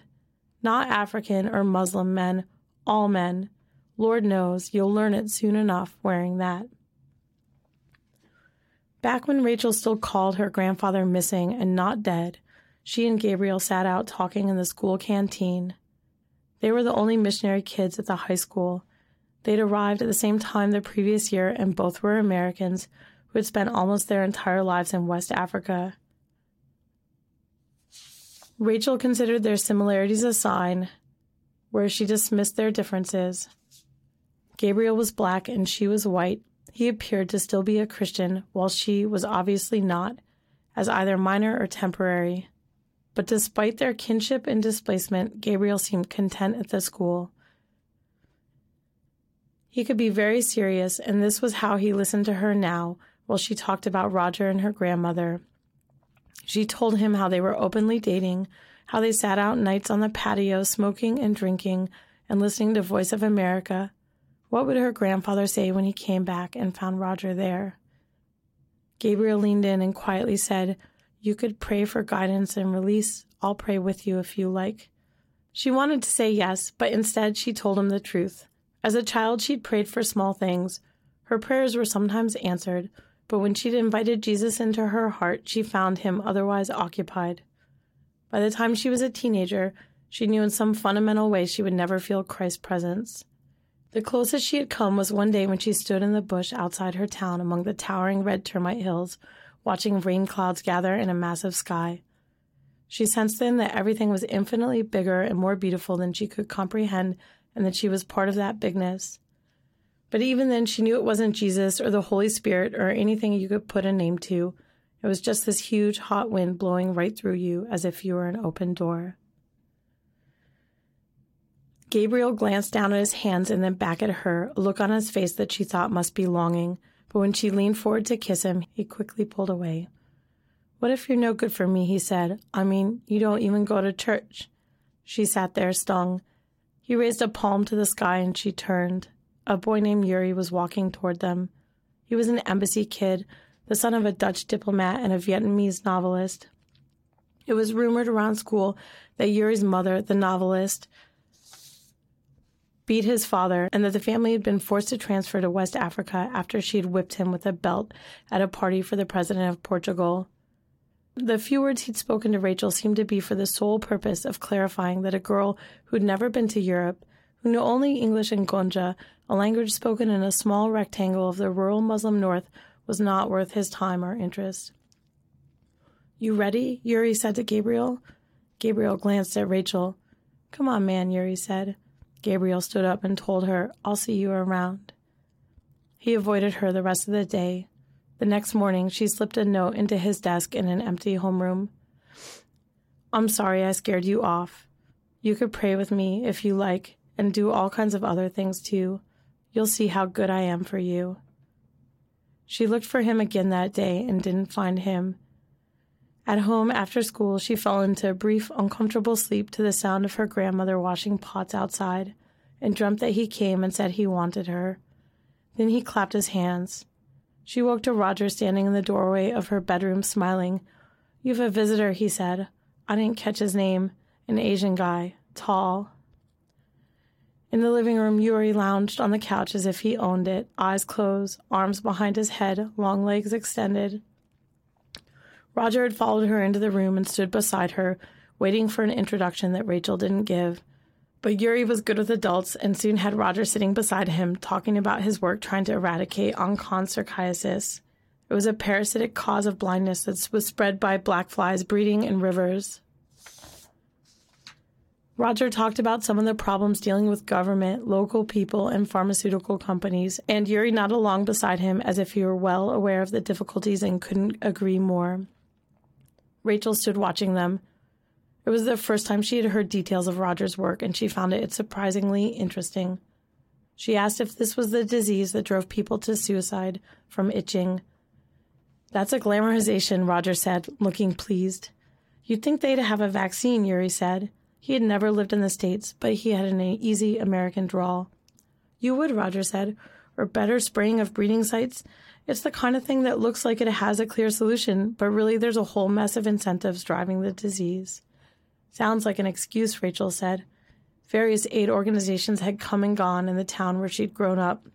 Not 0.62 0.86
African 0.86 1.48
or 1.48 1.64
Muslim 1.64 2.14
men, 2.14 2.44
all 2.86 3.08
men. 3.08 3.50
Lord 3.96 4.24
knows 4.24 4.72
you'll 4.72 4.94
learn 4.94 5.14
it 5.14 5.32
soon 5.32 5.56
enough 5.56 5.98
wearing 6.00 6.38
that. 6.38 6.66
Back 9.02 9.26
when 9.26 9.42
Rachel 9.42 9.72
still 9.72 9.96
called 9.96 10.36
her 10.36 10.48
grandfather 10.48 11.04
missing 11.04 11.52
and 11.52 11.74
not 11.74 12.04
dead, 12.04 12.38
she 12.84 13.08
and 13.08 13.18
Gabriel 13.18 13.58
sat 13.58 13.84
out 13.84 14.06
talking 14.06 14.48
in 14.48 14.56
the 14.56 14.64
school 14.64 14.96
canteen. 14.96 15.74
They 16.60 16.70
were 16.70 16.84
the 16.84 16.94
only 16.94 17.16
missionary 17.16 17.62
kids 17.62 17.98
at 17.98 18.06
the 18.06 18.14
high 18.14 18.36
school. 18.36 18.84
They'd 19.44 19.60
arrived 19.60 20.02
at 20.02 20.08
the 20.08 20.14
same 20.14 20.38
time 20.38 20.70
the 20.70 20.80
previous 20.80 21.32
year 21.32 21.48
and 21.48 21.76
both 21.76 22.02
were 22.02 22.18
Americans, 22.18 22.88
who 23.28 23.38
had 23.38 23.46
spent 23.46 23.70
almost 23.70 24.08
their 24.08 24.24
entire 24.24 24.62
lives 24.62 24.92
in 24.92 25.06
West 25.06 25.32
Africa. 25.32 25.94
Rachel 28.58 28.98
considered 28.98 29.44
their 29.44 29.56
similarities 29.56 30.24
a 30.24 30.34
sign, 30.34 30.88
where 31.70 31.88
she 31.88 32.04
dismissed 32.04 32.56
their 32.56 32.70
differences. 32.70 33.48
Gabriel 34.56 34.96
was 34.96 35.12
black 35.12 35.48
and 35.48 35.68
she 35.68 35.86
was 35.86 36.06
white. 36.06 36.42
He 36.72 36.88
appeared 36.88 37.28
to 37.30 37.38
still 37.38 37.62
be 37.62 37.78
a 37.78 37.86
Christian, 37.86 38.44
while 38.52 38.68
she 38.68 39.06
was 39.06 39.24
obviously 39.24 39.80
not, 39.80 40.16
as 40.74 40.88
either 40.88 41.16
minor 41.16 41.56
or 41.58 41.66
temporary. 41.66 42.48
But 43.14 43.26
despite 43.26 43.78
their 43.78 43.94
kinship 43.94 44.46
and 44.46 44.62
displacement, 44.62 45.40
Gabriel 45.40 45.78
seemed 45.78 46.10
content 46.10 46.56
at 46.56 46.68
the 46.68 46.80
school. 46.80 47.30
He 49.70 49.84
could 49.84 49.96
be 49.96 50.08
very 50.08 50.40
serious, 50.40 50.98
and 50.98 51.22
this 51.22 51.42
was 51.42 51.54
how 51.54 51.76
he 51.76 51.92
listened 51.92 52.24
to 52.26 52.34
her 52.34 52.54
now 52.54 52.96
while 53.26 53.38
she 53.38 53.54
talked 53.54 53.86
about 53.86 54.12
Roger 54.12 54.48
and 54.48 54.62
her 54.62 54.72
grandmother. 54.72 55.42
She 56.44 56.64
told 56.64 56.98
him 56.98 57.14
how 57.14 57.28
they 57.28 57.42
were 57.42 57.56
openly 57.56 58.00
dating, 58.00 58.48
how 58.86 59.00
they 59.00 59.12
sat 59.12 59.38
out 59.38 59.58
nights 59.58 59.90
on 59.90 60.00
the 60.00 60.08
patio 60.08 60.62
smoking 60.62 61.18
and 61.18 61.36
drinking 61.36 61.90
and 62.28 62.40
listening 62.40 62.72
to 62.74 62.82
Voice 62.82 63.12
of 63.12 63.22
America. 63.22 63.92
What 64.48 64.66
would 64.66 64.78
her 64.78 64.92
grandfather 64.92 65.46
say 65.46 65.70
when 65.70 65.84
he 65.84 65.92
came 65.92 66.24
back 66.24 66.56
and 66.56 66.74
found 66.74 67.00
Roger 67.00 67.34
there? 67.34 67.78
Gabriel 68.98 69.38
leaned 69.38 69.66
in 69.66 69.82
and 69.82 69.94
quietly 69.94 70.38
said, 70.38 70.78
You 71.20 71.34
could 71.34 71.60
pray 71.60 71.84
for 71.84 72.02
guidance 72.02 72.56
and 72.56 72.72
release. 72.72 73.26
I'll 73.42 73.54
pray 73.54 73.78
with 73.78 74.06
you 74.06 74.18
if 74.18 74.38
you 74.38 74.48
like. 74.48 74.88
She 75.52 75.70
wanted 75.70 76.02
to 76.02 76.10
say 76.10 76.30
yes, 76.30 76.70
but 76.70 76.92
instead 76.92 77.36
she 77.36 77.52
told 77.52 77.78
him 77.78 77.90
the 77.90 78.00
truth. 78.00 78.47
As 78.82 78.94
a 78.94 79.02
child, 79.02 79.42
she'd 79.42 79.64
prayed 79.64 79.88
for 79.88 80.02
small 80.02 80.32
things. 80.32 80.80
Her 81.24 81.38
prayers 81.38 81.76
were 81.76 81.84
sometimes 81.84 82.36
answered, 82.36 82.90
but 83.26 83.40
when 83.40 83.54
she'd 83.54 83.74
invited 83.74 84.22
Jesus 84.22 84.60
into 84.60 84.86
her 84.86 85.10
heart, 85.10 85.42
she 85.44 85.62
found 85.62 85.98
him 85.98 86.22
otherwise 86.22 86.70
occupied. 86.70 87.42
By 88.30 88.40
the 88.40 88.50
time 88.50 88.74
she 88.74 88.90
was 88.90 89.02
a 89.02 89.10
teenager, 89.10 89.74
she 90.08 90.26
knew 90.26 90.42
in 90.42 90.50
some 90.50 90.74
fundamental 90.74 91.28
way 91.28 91.44
she 91.44 91.62
would 91.62 91.72
never 91.72 91.98
feel 91.98 92.24
Christ's 92.24 92.58
presence. 92.58 93.24
The 93.92 94.02
closest 94.02 94.46
she 94.46 94.58
had 94.58 94.70
come 94.70 94.96
was 94.96 95.12
one 95.12 95.30
day 95.30 95.46
when 95.46 95.58
she 95.58 95.72
stood 95.72 96.02
in 96.02 96.12
the 96.12 96.22
bush 96.22 96.52
outside 96.52 96.94
her 96.94 97.06
town 97.06 97.40
among 97.40 97.64
the 97.64 97.74
towering 97.74 98.22
red 98.22 98.44
termite 98.44 98.82
hills, 98.82 99.18
watching 99.64 100.00
rain 100.00 100.26
clouds 100.26 100.62
gather 100.62 100.94
in 100.94 101.10
a 101.10 101.14
massive 101.14 101.54
sky. 101.54 102.02
She 102.86 103.04
sensed 103.04 103.38
then 103.38 103.58
that 103.58 103.74
everything 103.74 104.08
was 104.08 104.24
infinitely 104.24 104.82
bigger 104.82 105.20
and 105.20 105.38
more 105.38 105.56
beautiful 105.56 105.98
than 105.98 106.14
she 106.14 106.26
could 106.26 106.48
comprehend, 106.48 107.16
and 107.58 107.66
that 107.66 107.74
she 107.74 107.88
was 107.88 108.04
part 108.04 108.28
of 108.28 108.36
that 108.36 108.60
bigness. 108.60 109.18
But 110.10 110.22
even 110.22 110.48
then, 110.48 110.64
she 110.64 110.80
knew 110.80 110.94
it 110.94 111.02
wasn't 111.02 111.34
Jesus 111.34 111.80
or 111.80 111.90
the 111.90 112.02
Holy 112.02 112.28
Spirit 112.28 112.72
or 112.74 112.88
anything 112.88 113.32
you 113.32 113.48
could 113.48 113.66
put 113.66 113.84
a 113.84 113.92
name 113.92 114.16
to. 114.20 114.54
It 115.02 115.08
was 115.08 115.20
just 115.20 115.44
this 115.44 115.58
huge 115.58 115.98
hot 115.98 116.30
wind 116.30 116.56
blowing 116.56 116.94
right 116.94 117.16
through 117.16 117.34
you 117.34 117.66
as 117.68 117.84
if 117.84 118.04
you 118.04 118.14
were 118.14 118.28
an 118.28 118.38
open 118.44 118.74
door. 118.74 119.18
Gabriel 121.90 122.32
glanced 122.32 122.72
down 122.72 122.92
at 122.92 123.00
his 123.00 123.12
hands 123.12 123.50
and 123.50 123.62
then 123.62 123.74
back 123.74 124.04
at 124.04 124.10
her, 124.10 124.52
a 124.56 124.60
look 124.60 124.80
on 124.80 124.90
his 124.90 125.10
face 125.10 125.32
that 125.32 125.50
she 125.50 125.64
thought 125.64 125.90
must 125.90 126.14
be 126.14 126.26
longing. 126.26 126.78
But 127.08 127.18
when 127.18 127.32
she 127.32 127.50
leaned 127.50 127.78
forward 127.78 128.06
to 128.06 128.16
kiss 128.16 128.44
him, 128.44 128.62
he 128.72 128.84
quickly 128.84 129.24
pulled 129.24 129.50
away. 129.50 129.88
What 130.78 130.92
if 130.92 131.08
you're 131.08 131.18
no 131.18 131.34
good 131.34 131.52
for 131.52 131.66
me? 131.66 131.86
he 131.86 131.98
said. 131.98 132.38
I 132.54 132.62
mean, 132.62 133.02
you 133.06 133.18
don't 133.18 133.42
even 133.42 133.64
go 133.64 133.80
to 133.80 133.92
church. 133.92 134.48
She 135.02 135.24
sat 135.24 135.54
there, 135.54 135.72
stung. 135.72 136.22
He 136.88 136.96
raised 136.96 137.20
a 137.20 137.28
palm 137.28 137.66
to 137.66 137.76
the 137.76 137.84
sky 137.84 138.16
and 138.16 138.34
she 138.34 138.50
turned. 138.50 139.08
A 139.46 139.58
boy 139.58 139.80
named 139.80 140.06
Yuri 140.06 140.32
was 140.32 140.50
walking 140.50 140.90
toward 140.90 141.20
them. 141.20 141.50
He 142.06 142.16
was 142.16 142.28
an 142.28 142.38
embassy 142.46 142.86
kid, 142.86 143.26
the 143.66 143.74
son 143.74 143.92
of 143.92 144.06
a 144.06 144.10
Dutch 144.10 144.46
diplomat 144.46 145.00
and 145.00 145.12
a 145.12 145.18
Vietnamese 145.18 145.84
novelist. 145.84 146.48
It 147.44 147.52
was 147.52 147.74
rumored 147.74 148.08
around 148.08 148.36
school 148.36 148.78
that 149.18 149.28
Yuri's 149.28 149.62
mother, 149.62 150.00
the 150.00 150.14
novelist, 150.14 150.88
beat 152.86 153.04
his 153.04 153.26
father 153.26 153.68
and 153.70 153.84
that 153.84 153.92
the 153.92 154.00
family 154.00 154.32
had 154.32 154.42
been 154.42 154.58
forced 154.58 154.88
to 154.88 154.96
transfer 154.96 155.42
to 155.42 155.50
West 155.50 155.76
Africa 155.76 156.30
after 156.32 156.58
she 156.62 156.78
had 156.78 156.86
whipped 156.86 157.12
him 157.12 157.30
with 157.30 157.44
a 157.44 157.52
belt 157.52 157.92
at 158.30 158.40
a 158.40 158.48
party 158.48 158.80
for 158.80 158.96
the 158.96 159.04
president 159.04 159.50
of 159.50 159.62
Portugal. 159.62 160.26
The 161.20 161.36
few 161.36 161.60
words 161.60 161.82
he'd 161.82 161.96
spoken 161.96 162.30
to 162.30 162.38
Rachel 162.38 162.70
seemed 162.70 162.94
to 162.94 163.04
be 163.04 163.18
for 163.18 163.34
the 163.34 163.44
sole 163.44 163.80
purpose 163.80 164.24
of 164.24 164.38
clarifying 164.38 165.02
that 165.02 165.14
a 165.14 165.18
girl 165.18 165.58
who'd 165.86 166.02
never 166.02 166.28
been 166.28 166.46
to 166.48 166.60
Europe, 166.60 167.04
who 167.38 167.50
knew 167.50 167.58
only 167.58 167.96
English 167.96 168.30
and 168.30 168.46
Gonja, 168.46 168.94
a 169.28 169.34
language 169.34 169.72
spoken 169.72 170.10
in 170.10 170.22
a 170.22 170.30
small 170.30 170.70
rectangle 170.70 171.28
of 171.28 171.36
the 171.36 171.50
rural 171.50 171.80
Muslim 171.80 172.20
north, 172.20 172.48
was 172.86 173.00
not 173.00 173.30
worth 173.30 173.52
his 173.52 173.68
time 173.68 174.04
or 174.04 174.14
interest. 174.14 174.70
You 176.20 176.36
ready? 176.36 176.80
Yuri 176.84 177.14
said 177.14 177.34
to 177.34 177.42
Gabriel. 177.42 178.00
Gabriel 178.60 178.96
glanced 178.96 179.36
at 179.36 179.48
Rachel. 179.48 179.96
Come 180.52 180.68
on, 180.68 180.86
man, 180.86 181.10
Yuri 181.10 181.34
said. 181.34 181.74
Gabriel 182.22 182.60
stood 182.60 182.84
up 182.84 183.02
and 183.02 183.18
told 183.18 183.48
her, 183.48 183.72
I'll 183.84 183.96
see 183.96 184.14
you 184.14 184.30
around. 184.30 184.92
He 185.96 186.14
avoided 186.14 186.54
her 186.54 186.72
the 186.72 186.82
rest 186.84 187.08
of 187.08 187.14
the 187.14 187.24
day. 187.24 187.66
The 188.18 188.26
next 188.26 188.54
morning, 188.54 188.88
she 188.88 189.06
slipped 189.06 189.36
a 189.36 189.44
note 189.44 189.74
into 189.74 189.96
his 189.96 190.20
desk 190.20 190.54
in 190.54 190.68
an 190.68 190.82
empty 190.82 191.16
homeroom. 191.16 191.68
I'm 193.12 193.28
sorry 193.28 193.64
I 193.64 193.72
scared 193.72 194.04
you 194.04 194.22
off. 194.22 194.66
You 195.20 195.34
could 195.34 195.52
pray 195.52 195.76
with 195.76 195.90
me 195.90 196.26
if 196.26 196.44
you 196.44 196.54
like 196.54 196.96
and 197.16 197.32
do 197.32 197.50
all 197.50 197.70
kinds 197.70 197.94
of 197.94 198.04
other 198.04 198.28
things 198.28 198.60
too. 198.60 199.00
You'll 199.52 199.66
see 199.66 199.86
how 199.86 200.06
good 200.06 200.30
I 200.30 200.42
am 200.42 200.64
for 200.64 200.78
you. 200.78 201.18
She 202.44 202.66
looked 202.66 202.86
for 202.86 203.02
him 203.02 203.20
again 203.20 203.50
that 203.50 203.72
day 203.72 204.04
and 204.08 204.22
didn't 204.22 204.52
find 204.52 204.80
him. 204.80 205.16
At 206.26 206.40
home 206.40 206.70
after 206.70 207.02
school, 207.02 207.38
she 207.38 207.56
fell 207.56 207.82
into 207.82 208.10
a 208.10 208.14
brief, 208.14 208.50
uncomfortable 208.56 209.16
sleep 209.16 209.50
to 209.52 209.62
the 209.62 209.72
sound 209.72 210.04
of 210.04 210.14
her 210.14 210.26
grandmother 210.26 210.78
washing 210.78 211.18
pots 211.18 211.54
outside 211.54 212.14
and 212.60 212.74
dreamt 212.74 213.00
that 213.00 213.12
he 213.12 213.26
came 213.26 213.64
and 213.64 213.74
said 213.74 213.92
he 213.92 214.06
wanted 214.06 214.46
her. 214.46 214.78
Then 215.56 215.68
he 215.68 215.82
clapped 215.82 216.12
his 216.12 216.28
hands. 216.28 216.84
She 217.48 217.62
woke 217.62 217.82
to 217.84 217.94
Roger 217.94 218.28
standing 218.28 218.66
in 218.66 218.74
the 218.74 218.82
doorway 218.82 219.30
of 219.30 219.48
her 219.48 219.58
bedroom 219.58 220.02
smiling. 220.02 220.60
You've 221.22 221.40
a 221.40 221.48
visitor, 221.48 221.92
he 221.92 222.06
said. 222.06 222.48
I 222.86 222.94
didn't 222.94 223.16
catch 223.16 223.38
his 223.38 223.54
name. 223.54 223.92
An 224.28 224.38
Asian 224.38 224.74
guy, 224.74 225.14
tall. 225.34 225.90
In 227.50 227.62
the 227.62 227.70
living 227.70 227.96
room, 227.96 228.20
Yuri 228.20 228.52
lounged 228.52 229.00
on 229.00 229.12
the 229.12 229.18
couch 229.18 229.54
as 229.54 229.64
if 229.64 229.80
he 229.80 229.96
owned 229.96 230.28
it, 230.28 230.50
eyes 230.58 230.84
closed, 230.84 231.40
arms 231.50 231.80
behind 231.80 232.16
his 232.16 232.28
head, 232.28 232.70
long 232.76 233.02
legs 233.02 233.32
extended. 233.32 234.02
Roger 235.54 235.84
had 235.84 235.96
followed 235.96 236.28
her 236.28 236.44
into 236.44 236.58
the 236.58 236.70
room 236.70 236.98
and 236.98 237.08
stood 237.08 237.30
beside 237.30 237.70
her, 237.70 237.98
waiting 238.38 238.68
for 238.68 238.84
an 238.84 238.90
introduction 238.90 239.54
that 239.54 239.66
Rachel 239.66 239.96
didn't 239.96 240.24
give. 240.24 240.60
But 241.20 241.40
Yuri 241.40 241.64
was 241.64 241.80
good 241.80 241.98
with 241.98 242.10
adults 242.10 242.54
and 242.54 242.76
soon 242.76 242.98
had 242.98 243.14
Roger 243.14 243.44
sitting 243.44 243.74
beside 243.74 244.08
him, 244.08 244.36
talking 244.36 244.78
about 244.78 245.02
his 245.02 245.20
work 245.20 245.40
trying 245.40 245.64
to 245.64 245.72
eradicate 245.72 246.36
onchocerciasis. 246.36 247.80
It 248.30 248.34
was 248.34 248.46
a 248.46 248.52
parasitic 248.52 249.14
cause 249.14 249.46
of 249.46 249.58
blindness 249.58 250.04
that 250.04 250.28
was 250.30 250.46
spread 250.46 250.78
by 250.78 250.96
black 250.98 251.30
flies 251.30 251.64
breeding 251.64 252.04
in 252.04 252.20
rivers. 252.20 252.80
Roger 255.16 255.50
talked 255.50 255.80
about 255.80 256.04
some 256.04 256.16
of 256.20 256.24
the 256.24 256.34
problems 256.34 256.80
dealing 256.80 257.08
with 257.08 257.26
government, 257.26 257.88
local 257.88 258.24
people, 258.24 258.68
and 258.68 258.88
pharmaceutical 258.88 259.58
companies, 259.58 260.20
and 260.28 260.46
Yuri 260.46 260.70
nodded 260.70 260.94
along 260.94 261.24
beside 261.24 261.58
him 261.58 261.80
as 261.80 261.98
if 261.98 262.12
he 262.12 262.24
were 262.24 262.36
well 262.36 262.70
aware 262.70 263.02
of 263.02 263.10
the 263.10 263.20
difficulties 263.20 263.82
and 263.82 264.00
couldn't 264.00 264.36
agree 264.40 264.78
more. 264.78 265.26
Rachel 266.44 266.72
stood 266.72 266.96
watching 266.96 267.34
them. 267.34 267.58
It 268.48 268.50
was 268.50 268.64
the 268.64 268.78
first 268.78 269.06
time 269.06 269.20
she 269.20 269.36
had 269.36 269.50
heard 269.50 269.68
details 269.68 270.06
of 270.06 270.18
Roger's 270.18 270.56
work, 270.56 270.80
and 270.80 270.96
she 270.96 271.06
found 271.06 271.34
it 271.34 271.52
surprisingly 271.52 272.28
interesting. 272.28 272.98
She 273.76 273.94
asked 273.94 274.22
if 274.22 274.34
this 274.34 274.56
was 274.56 274.70
the 274.70 274.86
disease 274.86 275.32
that 275.32 275.44
drove 275.44 275.68
people 275.68 275.98
to 275.98 276.16
suicide 276.16 276.80
from 277.08 277.30
itching. 277.30 277.82
That's 278.90 279.12
a 279.12 279.20
glamorization, 279.20 280.08
Roger 280.08 280.32
said, 280.32 280.66
looking 280.80 281.12
pleased. 281.12 281.68
You'd 282.24 282.42
think 282.42 282.62
they'd 282.62 282.78
have 282.78 283.02
a 283.02 283.08
vaccine, 283.08 283.66
Yuri 283.66 283.90
said. 283.90 284.30
He 284.58 284.72
had 284.72 284.80
never 284.80 285.10
lived 285.10 285.34
in 285.34 285.42
the 285.42 285.50
States, 285.50 285.94
but 286.00 286.14
he 286.14 286.30
had 286.30 286.46
an 286.46 286.58
easy 286.58 287.18
American 287.18 287.66
drawl. 287.66 288.10
You 288.78 288.94
would, 288.94 289.10
Roger 289.10 289.42
said, 289.42 289.76
or 290.16 290.24
better 290.24 290.58
spraying 290.58 291.00
of 291.00 291.12
breeding 291.12 291.44
sites. 291.44 291.84
It's 292.26 292.40
the 292.40 292.50
kind 292.50 292.76
of 292.76 292.84
thing 292.84 293.02
that 293.02 293.20
looks 293.20 293.44
like 293.44 293.60
it 293.60 293.68
has 293.68 294.00
a 294.00 294.06
clear 294.06 294.30
solution, 294.30 294.92
but 294.92 295.10
really 295.10 295.36
there's 295.36 295.58
a 295.58 295.64
whole 295.64 295.90
mess 295.90 296.16
of 296.16 296.26
incentives 296.26 296.82
driving 296.82 297.20
the 297.20 297.32
disease. 297.32 298.00
Sounds 298.70 299.04
like 299.04 299.18
an 299.18 299.26
excuse, 299.26 299.82
Rachel 299.82 300.10
said. 300.10 300.44
Various 301.08 301.46
aid 301.50 301.70
organizations 301.70 302.40
had 302.40 302.60
come 302.60 302.84
and 302.84 302.96
gone 302.96 303.28
in 303.28 303.36
the 303.36 303.44
town 303.44 303.78
where 303.78 303.88
she'd 303.88 304.14
grown 304.14 304.38
up. 304.38 304.66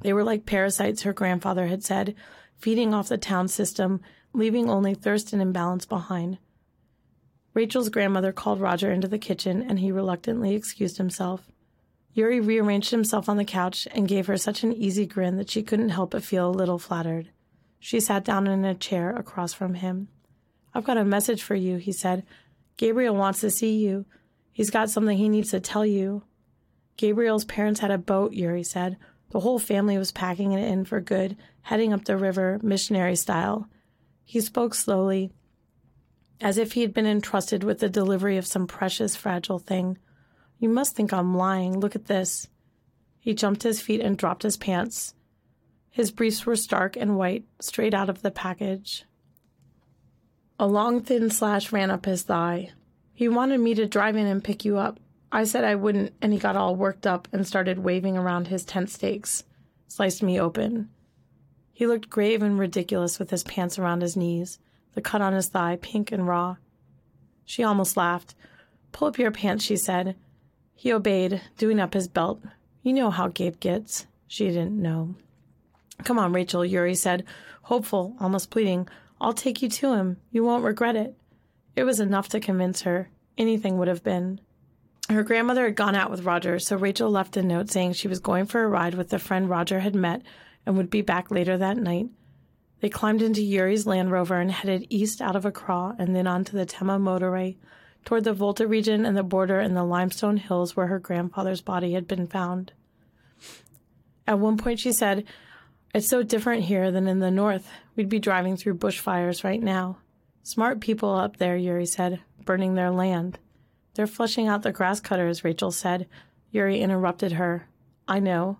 They 0.00 0.12
were 0.12 0.24
like 0.24 0.46
parasites, 0.46 1.02
her 1.02 1.12
grandfather 1.12 1.66
had 1.66 1.82
said, 1.82 2.14
feeding 2.56 2.94
off 2.94 3.08
the 3.08 3.18
town 3.18 3.48
system, 3.48 4.00
leaving 4.32 4.70
only 4.70 4.94
thirst 4.94 5.32
and 5.32 5.42
imbalance 5.42 5.84
behind. 5.84 6.38
Rachel's 7.54 7.88
grandmother 7.88 8.32
called 8.32 8.60
Roger 8.60 8.92
into 8.92 9.08
the 9.08 9.18
kitchen, 9.18 9.64
and 9.66 9.80
he 9.80 9.90
reluctantly 9.90 10.54
excused 10.54 10.98
himself. 10.98 11.50
Yuri 12.12 12.40
rearranged 12.40 12.90
himself 12.90 13.28
on 13.28 13.36
the 13.36 13.44
couch 13.44 13.88
and 13.92 14.08
gave 14.08 14.26
her 14.26 14.36
such 14.36 14.62
an 14.62 14.72
easy 14.72 15.06
grin 15.06 15.36
that 15.36 15.50
she 15.50 15.62
couldn't 15.62 15.90
help 15.90 16.12
but 16.12 16.22
feel 16.24 16.48
a 16.48 16.50
little 16.50 16.78
flattered. 16.78 17.30
She 17.78 18.00
sat 18.00 18.24
down 18.24 18.46
in 18.46 18.64
a 18.64 18.74
chair 18.74 19.10
across 19.10 19.52
from 19.52 19.74
him. 19.74 20.08
I've 20.74 20.84
got 20.84 20.96
a 20.98 21.04
message 21.04 21.42
for 21.42 21.54
you, 21.54 21.76
he 21.76 21.92
said. 21.92 22.24
Gabriel 22.76 23.14
wants 23.14 23.40
to 23.40 23.50
see 23.50 23.78
you. 23.78 24.04
He's 24.52 24.70
got 24.70 24.90
something 24.90 25.16
he 25.16 25.28
needs 25.28 25.50
to 25.50 25.60
tell 25.60 25.84
you. 25.84 26.22
Gabriel's 26.96 27.44
parents 27.44 27.80
had 27.80 27.90
a 27.90 27.98
boat, 27.98 28.32
Yuri 28.32 28.62
said. 28.62 28.96
The 29.30 29.40
whole 29.40 29.58
family 29.58 29.98
was 29.98 30.12
packing 30.12 30.52
it 30.52 30.66
in 30.66 30.84
for 30.84 31.00
good, 31.00 31.36
heading 31.62 31.92
up 31.92 32.04
the 32.04 32.16
river, 32.16 32.58
missionary 32.62 33.16
style. 33.16 33.68
He 34.24 34.40
spoke 34.40 34.74
slowly, 34.74 35.30
as 36.40 36.58
if 36.58 36.72
he 36.72 36.82
had 36.82 36.94
been 36.94 37.06
entrusted 37.06 37.64
with 37.64 37.80
the 37.80 37.88
delivery 37.88 38.36
of 38.36 38.46
some 38.46 38.66
precious, 38.66 39.16
fragile 39.16 39.58
thing. 39.58 39.98
You 40.58 40.68
must 40.68 40.96
think 40.96 41.12
I'm 41.12 41.36
lying. 41.36 41.78
Look 41.78 41.96
at 41.96 42.06
this. 42.06 42.48
He 43.18 43.34
jumped 43.34 43.62
his 43.62 43.80
feet 43.80 44.00
and 44.00 44.16
dropped 44.16 44.42
his 44.42 44.56
pants. 44.56 45.14
His 45.90 46.10
briefs 46.10 46.46
were 46.46 46.56
stark 46.56 46.96
and 46.96 47.16
white, 47.16 47.44
straight 47.60 47.94
out 47.94 48.08
of 48.08 48.22
the 48.22 48.30
package. 48.30 49.04
A 50.58 50.66
long, 50.66 51.02
thin 51.02 51.30
slash 51.30 51.70
ran 51.70 51.90
up 51.90 52.06
his 52.06 52.22
thigh. 52.22 52.70
He 53.12 53.28
wanted 53.28 53.60
me 53.60 53.74
to 53.74 53.86
drive 53.86 54.16
in 54.16 54.26
and 54.26 54.42
pick 54.42 54.64
you 54.64 54.78
up. 54.78 54.98
I 55.30 55.44
said 55.44 55.64
I 55.64 55.74
wouldn't, 55.74 56.14
and 56.22 56.32
he 56.32 56.38
got 56.38 56.56
all 56.56 56.76
worked 56.76 57.06
up 57.06 57.28
and 57.32 57.46
started 57.46 57.80
waving 57.80 58.16
around 58.16 58.48
his 58.48 58.64
tent 58.64 58.88
stakes, 58.88 59.44
sliced 59.88 60.22
me 60.22 60.40
open. 60.40 60.88
He 61.72 61.86
looked 61.86 62.08
grave 62.08 62.42
and 62.42 62.58
ridiculous 62.58 63.18
with 63.18 63.30
his 63.30 63.44
pants 63.44 63.78
around 63.78 64.00
his 64.00 64.16
knees, 64.16 64.58
the 64.94 65.02
cut 65.02 65.20
on 65.20 65.34
his 65.34 65.48
thigh 65.48 65.78
pink 65.80 66.10
and 66.10 66.26
raw. 66.26 66.56
She 67.44 67.62
almost 67.62 67.96
laughed. 67.96 68.34
Pull 68.92 69.08
up 69.08 69.18
your 69.18 69.30
pants, 69.30 69.64
she 69.64 69.76
said. 69.76 70.16
He 70.74 70.92
obeyed, 70.92 71.42
doing 71.58 71.80
up 71.80 71.92
his 71.92 72.08
belt. 72.08 72.40
You 72.82 72.94
know 72.94 73.10
how 73.10 73.28
Gabe 73.28 73.60
gets. 73.60 74.06
She 74.26 74.46
didn't 74.46 74.80
know. 74.80 75.16
Come 76.04 76.18
on, 76.18 76.32
Rachel, 76.32 76.64
Yuri 76.64 76.94
said, 76.94 77.24
hopeful, 77.62 78.16
almost 78.20 78.50
pleading. 78.50 78.88
I'll 79.20 79.32
take 79.32 79.62
you 79.62 79.68
to 79.68 79.94
him. 79.94 80.18
You 80.30 80.44
won't 80.44 80.64
regret 80.64 80.96
it. 80.96 81.16
It 81.74 81.84
was 81.84 82.00
enough 82.00 82.28
to 82.30 82.40
convince 82.40 82.82
her. 82.82 83.10
Anything 83.38 83.78
would 83.78 83.88
have 83.88 84.02
been. 84.02 84.40
Her 85.08 85.22
grandmother 85.22 85.64
had 85.64 85.76
gone 85.76 85.94
out 85.94 86.10
with 86.10 86.24
Roger, 86.24 86.58
so 86.58 86.76
Rachel 86.76 87.10
left 87.10 87.36
a 87.36 87.42
note 87.42 87.70
saying 87.70 87.92
she 87.92 88.08
was 88.08 88.18
going 88.18 88.46
for 88.46 88.64
a 88.64 88.68
ride 88.68 88.94
with 88.94 89.10
the 89.10 89.18
friend 89.18 89.48
Roger 89.48 89.80
had 89.80 89.94
met 89.94 90.22
and 90.64 90.76
would 90.76 90.90
be 90.90 91.02
back 91.02 91.30
later 91.30 91.56
that 91.56 91.76
night. 91.76 92.08
They 92.80 92.88
climbed 92.88 93.22
into 93.22 93.42
Yuri's 93.42 93.86
Land 93.86 94.10
Rover 94.10 94.38
and 94.38 94.50
headed 94.50 94.86
east 94.90 95.22
out 95.22 95.36
of 95.36 95.46
Accra 95.46 95.94
and 95.98 96.14
then 96.14 96.26
onto 96.26 96.56
the 96.56 96.66
Tema 96.66 96.98
motorway 96.98 97.56
toward 98.04 98.24
the 98.24 98.32
Volta 98.32 98.66
region 98.66 99.06
and 99.06 99.16
the 99.16 99.22
border 99.22 99.60
in 99.60 99.74
the 99.74 99.84
limestone 99.84 100.36
hills 100.36 100.76
where 100.76 100.88
her 100.88 100.98
grandfather's 100.98 101.60
body 101.60 101.92
had 101.92 102.06
been 102.08 102.26
found. 102.26 102.72
At 104.26 104.38
one 104.38 104.56
point, 104.56 104.80
she 104.80 104.92
said, 104.92 105.24
It's 105.96 106.08
so 106.08 106.22
different 106.22 106.64
here 106.64 106.90
than 106.90 107.08
in 107.08 107.20
the 107.20 107.30
north. 107.30 107.70
We'd 107.96 108.10
be 108.10 108.18
driving 108.18 108.58
through 108.58 108.74
bushfires 108.74 109.42
right 109.42 109.62
now. 109.62 109.96
Smart 110.42 110.80
people 110.80 111.14
up 111.14 111.38
there, 111.38 111.56
Yuri 111.56 111.86
said, 111.86 112.20
burning 112.44 112.74
their 112.74 112.90
land. 112.90 113.38
They're 113.94 114.06
flushing 114.06 114.46
out 114.46 114.60
the 114.60 114.72
grass 114.72 115.00
cutters, 115.00 115.42
Rachel 115.42 115.70
said. 115.70 116.06
Yuri 116.50 116.82
interrupted 116.82 117.32
her. 117.32 117.70
I 118.06 118.18
know. 118.18 118.58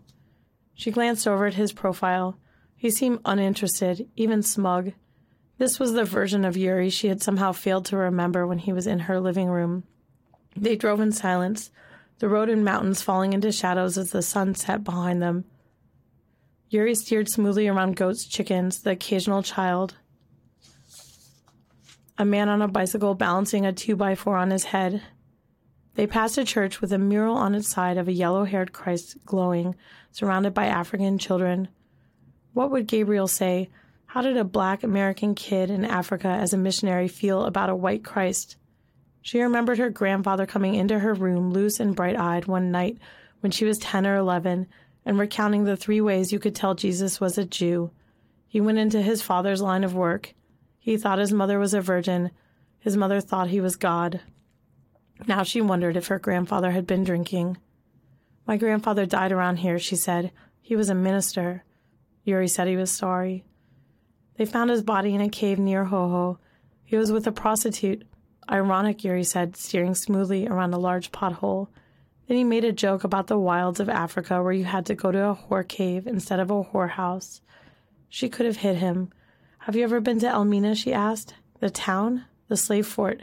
She 0.72 0.90
glanced 0.90 1.28
over 1.28 1.44
at 1.44 1.52
his 1.52 1.74
profile. 1.74 2.38
He 2.74 2.90
seemed 2.90 3.20
uninterested, 3.26 4.08
even 4.16 4.42
smug. 4.42 4.92
This 5.58 5.78
was 5.78 5.92
the 5.92 6.04
version 6.06 6.42
of 6.42 6.56
Yuri 6.56 6.88
she 6.88 7.08
had 7.08 7.22
somehow 7.22 7.52
failed 7.52 7.84
to 7.86 7.98
remember 7.98 8.46
when 8.46 8.60
he 8.60 8.72
was 8.72 8.86
in 8.86 9.00
her 9.00 9.20
living 9.20 9.48
room. 9.48 9.84
They 10.56 10.74
drove 10.74 11.00
in 11.00 11.12
silence, 11.12 11.70
the 12.18 12.30
road 12.30 12.48
and 12.48 12.64
mountains 12.64 13.02
falling 13.02 13.34
into 13.34 13.52
shadows 13.52 13.98
as 13.98 14.12
the 14.12 14.22
sun 14.22 14.54
set 14.54 14.84
behind 14.84 15.20
them. 15.20 15.44
Yuri 16.68 16.94
steered 16.94 17.28
smoothly 17.28 17.68
around 17.68 17.96
goats, 17.96 18.24
chickens, 18.24 18.82
the 18.82 18.90
occasional 18.90 19.42
child. 19.42 19.94
A 22.18 22.24
man 22.24 22.48
on 22.48 22.62
a 22.62 22.68
bicycle 22.68 23.14
balancing 23.14 23.66
a 23.66 23.72
two 23.72 23.94
by 23.94 24.14
four 24.14 24.36
on 24.36 24.50
his 24.50 24.64
head, 24.64 25.02
they 25.96 26.06
passed 26.06 26.36
a 26.36 26.44
church 26.44 26.82
with 26.82 26.92
a 26.92 26.98
mural 26.98 27.36
on 27.36 27.54
its 27.54 27.68
side 27.68 27.96
of 27.96 28.06
a 28.06 28.12
yellow 28.12 28.44
haired 28.44 28.72
Christ 28.72 29.16
glowing, 29.24 29.74
surrounded 30.12 30.52
by 30.52 30.66
African 30.66 31.16
children. 31.16 31.68
What 32.52 32.70
would 32.70 32.86
Gabriel 32.86 33.26
say? 33.26 33.70
How 34.04 34.20
did 34.20 34.36
a 34.36 34.44
black 34.44 34.82
American 34.82 35.34
kid 35.34 35.70
in 35.70 35.86
Africa 35.86 36.28
as 36.28 36.52
a 36.52 36.58
missionary 36.58 37.08
feel 37.08 37.44
about 37.44 37.70
a 37.70 37.74
white 37.74 38.04
Christ? 38.04 38.56
She 39.22 39.40
remembered 39.40 39.78
her 39.78 39.88
grandfather 39.88 40.44
coming 40.44 40.74
into 40.74 40.98
her 40.98 41.14
room, 41.14 41.50
loose 41.50 41.80
and 41.80 41.96
bright 41.96 42.16
eyed, 42.16 42.44
one 42.44 42.70
night 42.70 42.98
when 43.40 43.50
she 43.50 43.64
was 43.64 43.78
10 43.78 44.06
or 44.06 44.16
11, 44.16 44.66
and 45.06 45.18
recounting 45.18 45.64
the 45.64 45.76
three 45.76 46.00
ways 46.00 46.32
you 46.32 46.40
could 46.40 46.54
tell 46.54 46.74
Jesus 46.74 47.20
was 47.20 47.38
a 47.38 47.44
Jew. 47.44 47.92
He 48.48 48.60
went 48.60 48.78
into 48.78 49.00
his 49.00 49.22
father's 49.22 49.62
line 49.62 49.84
of 49.84 49.94
work. 49.94 50.34
He 50.78 50.96
thought 50.96 51.20
his 51.20 51.32
mother 51.32 51.58
was 51.60 51.72
a 51.72 51.80
virgin. 51.80 52.32
His 52.80 52.96
mother 52.96 53.20
thought 53.20 53.48
he 53.48 53.60
was 53.60 53.76
God. 53.76 54.20
Now 55.26 55.44
she 55.44 55.60
wondered 55.60 55.96
if 55.96 56.08
her 56.08 56.18
grandfather 56.18 56.72
had 56.72 56.86
been 56.86 57.04
drinking. 57.04 57.56
My 58.46 58.56
grandfather 58.56 59.06
died 59.06 59.32
around 59.32 59.58
here, 59.58 59.78
she 59.78 59.96
said. 59.96 60.32
He 60.60 60.74
was 60.76 60.88
a 60.88 60.94
minister. 60.94 61.64
Yuri 62.24 62.48
said 62.48 62.66
he 62.66 62.76
was 62.76 62.90
sorry. 62.90 63.44
They 64.36 64.44
found 64.44 64.70
his 64.70 64.82
body 64.82 65.14
in 65.14 65.20
a 65.20 65.28
cave 65.28 65.58
near 65.58 65.84
Hohoe. 65.84 66.38
He 66.84 66.96
was 66.96 67.12
with 67.12 67.26
a 67.26 67.32
prostitute. 67.32 68.04
Ironic, 68.50 69.04
Yuri 69.04 69.24
said, 69.24 69.56
steering 69.56 69.94
smoothly 69.94 70.46
around 70.46 70.74
a 70.74 70.78
large 70.78 71.12
pothole. 71.12 71.68
Then 72.26 72.36
he 72.36 72.44
made 72.44 72.64
a 72.64 72.72
joke 72.72 73.04
about 73.04 73.28
the 73.28 73.38
wilds 73.38 73.78
of 73.78 73.88
Africa 73.88 74.42
where 74.42 74.52
you 74.52 74.64
had 74.64 74.86
to 74.86 74.94
go 74.94 75.12
to 75.12 75.28
a 75.28 75.36
whore 75.36 75.66
cave 75.66 76.06
instead 76.06 76.40
of 76.40 76.50
a 76.50 76.64
whorehouse. 76.64 77.40
She 78.08 78.28
could 78.28 78.46
have 78.46 78.58
hit 78.58 78.76
him. 78.76 79.10
Have 79.60 79.76
you 79.76 79.84
ever 79.84 80.00
been 80.00 80.18
to 80.20 80.28
Elmina? 80.28 80.74
she 80.74 80.92
asked. 80.92 81.34
The 81.60 81.70
town? 81.70 82.24
The 82.48 82.56
slave 82.56 82.86
fort. 82.86 83.22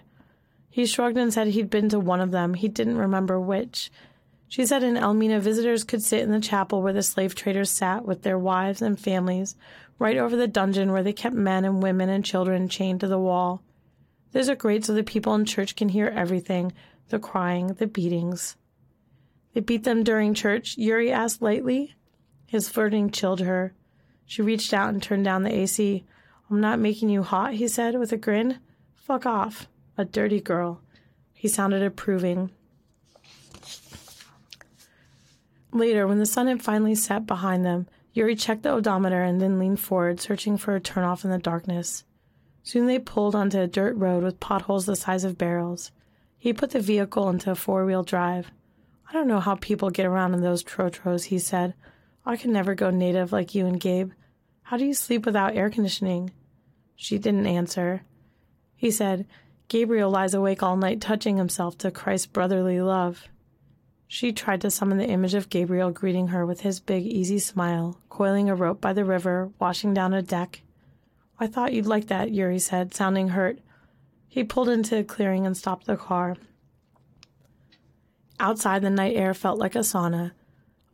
He 0.70 0.86
shrugged 0.86 1.18
and 1.18 1.34
said 1.34 1.48
he'd 1.48 1.70
been 1.70 1.90
to 1.90 2.00
one 2.00 2.22
of 2.22 2.32
them. 2.32 2.54
He 2.54 2.68
didn't 2.68 2.98
remember 2.98 3.40
which. 3.40 3.92
She 4.48 4.66
said 4.66 4.84
in 4.84 4.98
Elmina, 4.98 5.40
visitors 5.40 5.84
could 5.84 6.04
sit 6.04 6.22
in 6.22 6.32
the 6.32 6.40
chapel 6.40 6.82
where 6.82 6.94
the 6.94 7.04
slave 7.04 7.36
traders 7.36 7.72
sat 7.72 8.06
with 8.06 8.22
their 8.22 8.38
wives 8.38 8.82
and 8.82 9.00
families, 9.00 9.56
right 10.00 10.18
over 10.18 10.36
the 10.36 10.48
dungeon 10.48 10.92
where 10.92 11.04
they 11.04 11.14
kept 11.14 11.36
men 11.36 11.66
and 11.66 11.82
women 11.82 12.10
and 12.10 12.24
children 12.24 12.70
chained 12.70 13.00
to 13.00 13.08
the 13.08 13.20
wall. 13.20 13.62
There's 14.32 14.50
a 14.50 14.56
grate 14.56 14.86
so 14.86 14.94
the 14.94 15.04
people 15.04 15.36
in 15.36 15.46
church 15.46 15.76
can 15.76 15.90
hear 15.90 16.08
everything 16.08 16.72
the 17.10 17.20
crying, 17.20 17.68
the 17.68 17.88
beatings. 17.88 18.56
They 19.54 19.62
beat 19.62 19.84
them 19.84 20.04
during 20.04 20.34
church? 20.34 20.78
Yuri 20.78 21.12
asked 21.12 21.42
lightly. 21.42 21.96
His 22.48 22.70
flirting 22.70 23.12
chilled 23.12 23.40
her. 23.42 23.74
She 24.26 24.42
reached 24.42 24.74
out 24.74 24.90
and 24.90 25.02
turned 25.02 25.26
down 25.26 25.44
the 25.44 25.54
AC. 25.54 26.04
I'm 26.50 26.62
not 26.62 26.80
making 26.80 27.10
you 27.10 27.24
hot, 27.24 27.54
he 27.54 27.68
said 27.68 27.98
with 27.98 28.12
a 28.12 28.18
grin. 28.18 28.60
Fuck 28.96 29.26
off. 29.26 29.68
A 29.98 30.06
dirty 30.06 30.40
girl. 30.40 30.82
He 31.34 31.48
sounded 31.48 31.84
approving. 31.84 32.52
Later, 35.72 36.08
when 36.08 36.20
the 36.20 36.26
sun 36.26 36.48
had 36.48 36.62
finally 36.62 36.96
set 36.96 37.26
behind 37.26 37.66
them, 37.66 37.88
Yuri 38.14 38.36
checked 38.36 38.64
the 38.64 38.72
odometer 38.72 39.24
and 39.24 39.42
then 39.42 39.58
leaned 39.58 39.80
forward, 39.80 40.20
searching 40.20 40.58
for 40.58 40.76
a 40.76 40.82
turnoff 40.82 41.24
in 41.24 41.32
the 41.32 41.40
darkness. 41.40 42.04
Soon 42.62 42.86
they 42.86 43.00
pulled 43.00 43.36
onto 43.36 43.60
a 43.60 43.68
dirt 43.68 43.96
road 43.98 44.24
with 44.24 44.40
potholes 44.40 44.86
the 44.86 44.96
size 44.96 45.24
of 45.24 45.38
barrels. 45.38 45.92
He 46.38 46.54
put 46.54 46.72
the 46.72 46.80
vehicle 46.80 47.28
into 47.30 47.56
four 47.56 47.86
wheel 47.86 48.04
drive. 48.04 48.52
I 49.14 49.18
don't 49.18 49.28
know 49.28 49.40
how 49.40 49.56
people 49.56 49.92
get 49.92 50.08
around 50.08 50.34
in 50.34 50.42
those 50.42 50.64
trotros, 50.64 51.26
he 51.26 51.38
said. 51.38 51.76
I 52.26 52.36
can 52.36 52.52
never 52.52 52.74
go 52.74 52.90
native 52.90 53.32
like 53.32 53.54
you 53.54 53.68
and 53.68 53.80
Gabe. 53.80 54.12
How 54.64 54.76
do 54.76 54.86
you 54.86 54.96
sleep 54.96 55.28
without 55.28 55.56
air 55.56 55.70
conditioning? 55.70 56.32
She 56.96 57.20
didn't 57.20 57.46
answer. 57.46 58.02
He 58.76 58.90
said, 58.90 59.28
Gabriel 59.68 60.10
lies 60.10 60.34
awake 60.34 60.64
all 60.64 60.78
night 60.78 61.00
touching 61.00 61.38
himself 61.38 61.78
to 61.78 61.92
Christ's 61.92 62.26
brotherly 62.26 62.82
love. 62.82 63.28
She 64.08 64.32
tried 64.32 64.62
to 64.62 64.72
summon 64.72 64.98
the 64.98 65.06
image 65.06 65.36
of 65.36 65.52
Gabriel 65.52 65.92
greeting 65.92 66.30
her 66.30 66.44
with 66.44 66.62
his 66.62 66.80
big, 66.80 67.06
easy 67.06 67.38
smile, 67.38 68.00
coiling 68.10 68.50
a 68.50 68.56
rope 68.56 68.82
by 68.82 68.94
the 68.94 69.06
river, 69.06 69.52
washing 69.60 69.94
down 69.94 70.16
a 70.16 70.24
deck. 70.24 70.64
I 71.40 71.46
thought 71.46 71.74
you'd 71.74 71.86
like 71.86 72.08
that, 72.08 72.32
Yuri 72.32 72.58
said, 72.58 72.96
sounding 72.96 73.30
hurt. 73.30 73.60
He 74.28 74.44
pulled 74.44 74.70
into 74.70 74.98
a 74.98 75.04
clearing 75.04 75.46
and 75.46 75.56
stopped 75.56 75.86
the 75.86 75.98
car. 75.98 76.36
Outside, 78.40 78.82
the 78.82 78.90
night 78.90 79.16
air 79.16 79.34
felt 79.34 79.60
like 79.60 79.76
a 79.76 79.80
sauna. 79.80 80.32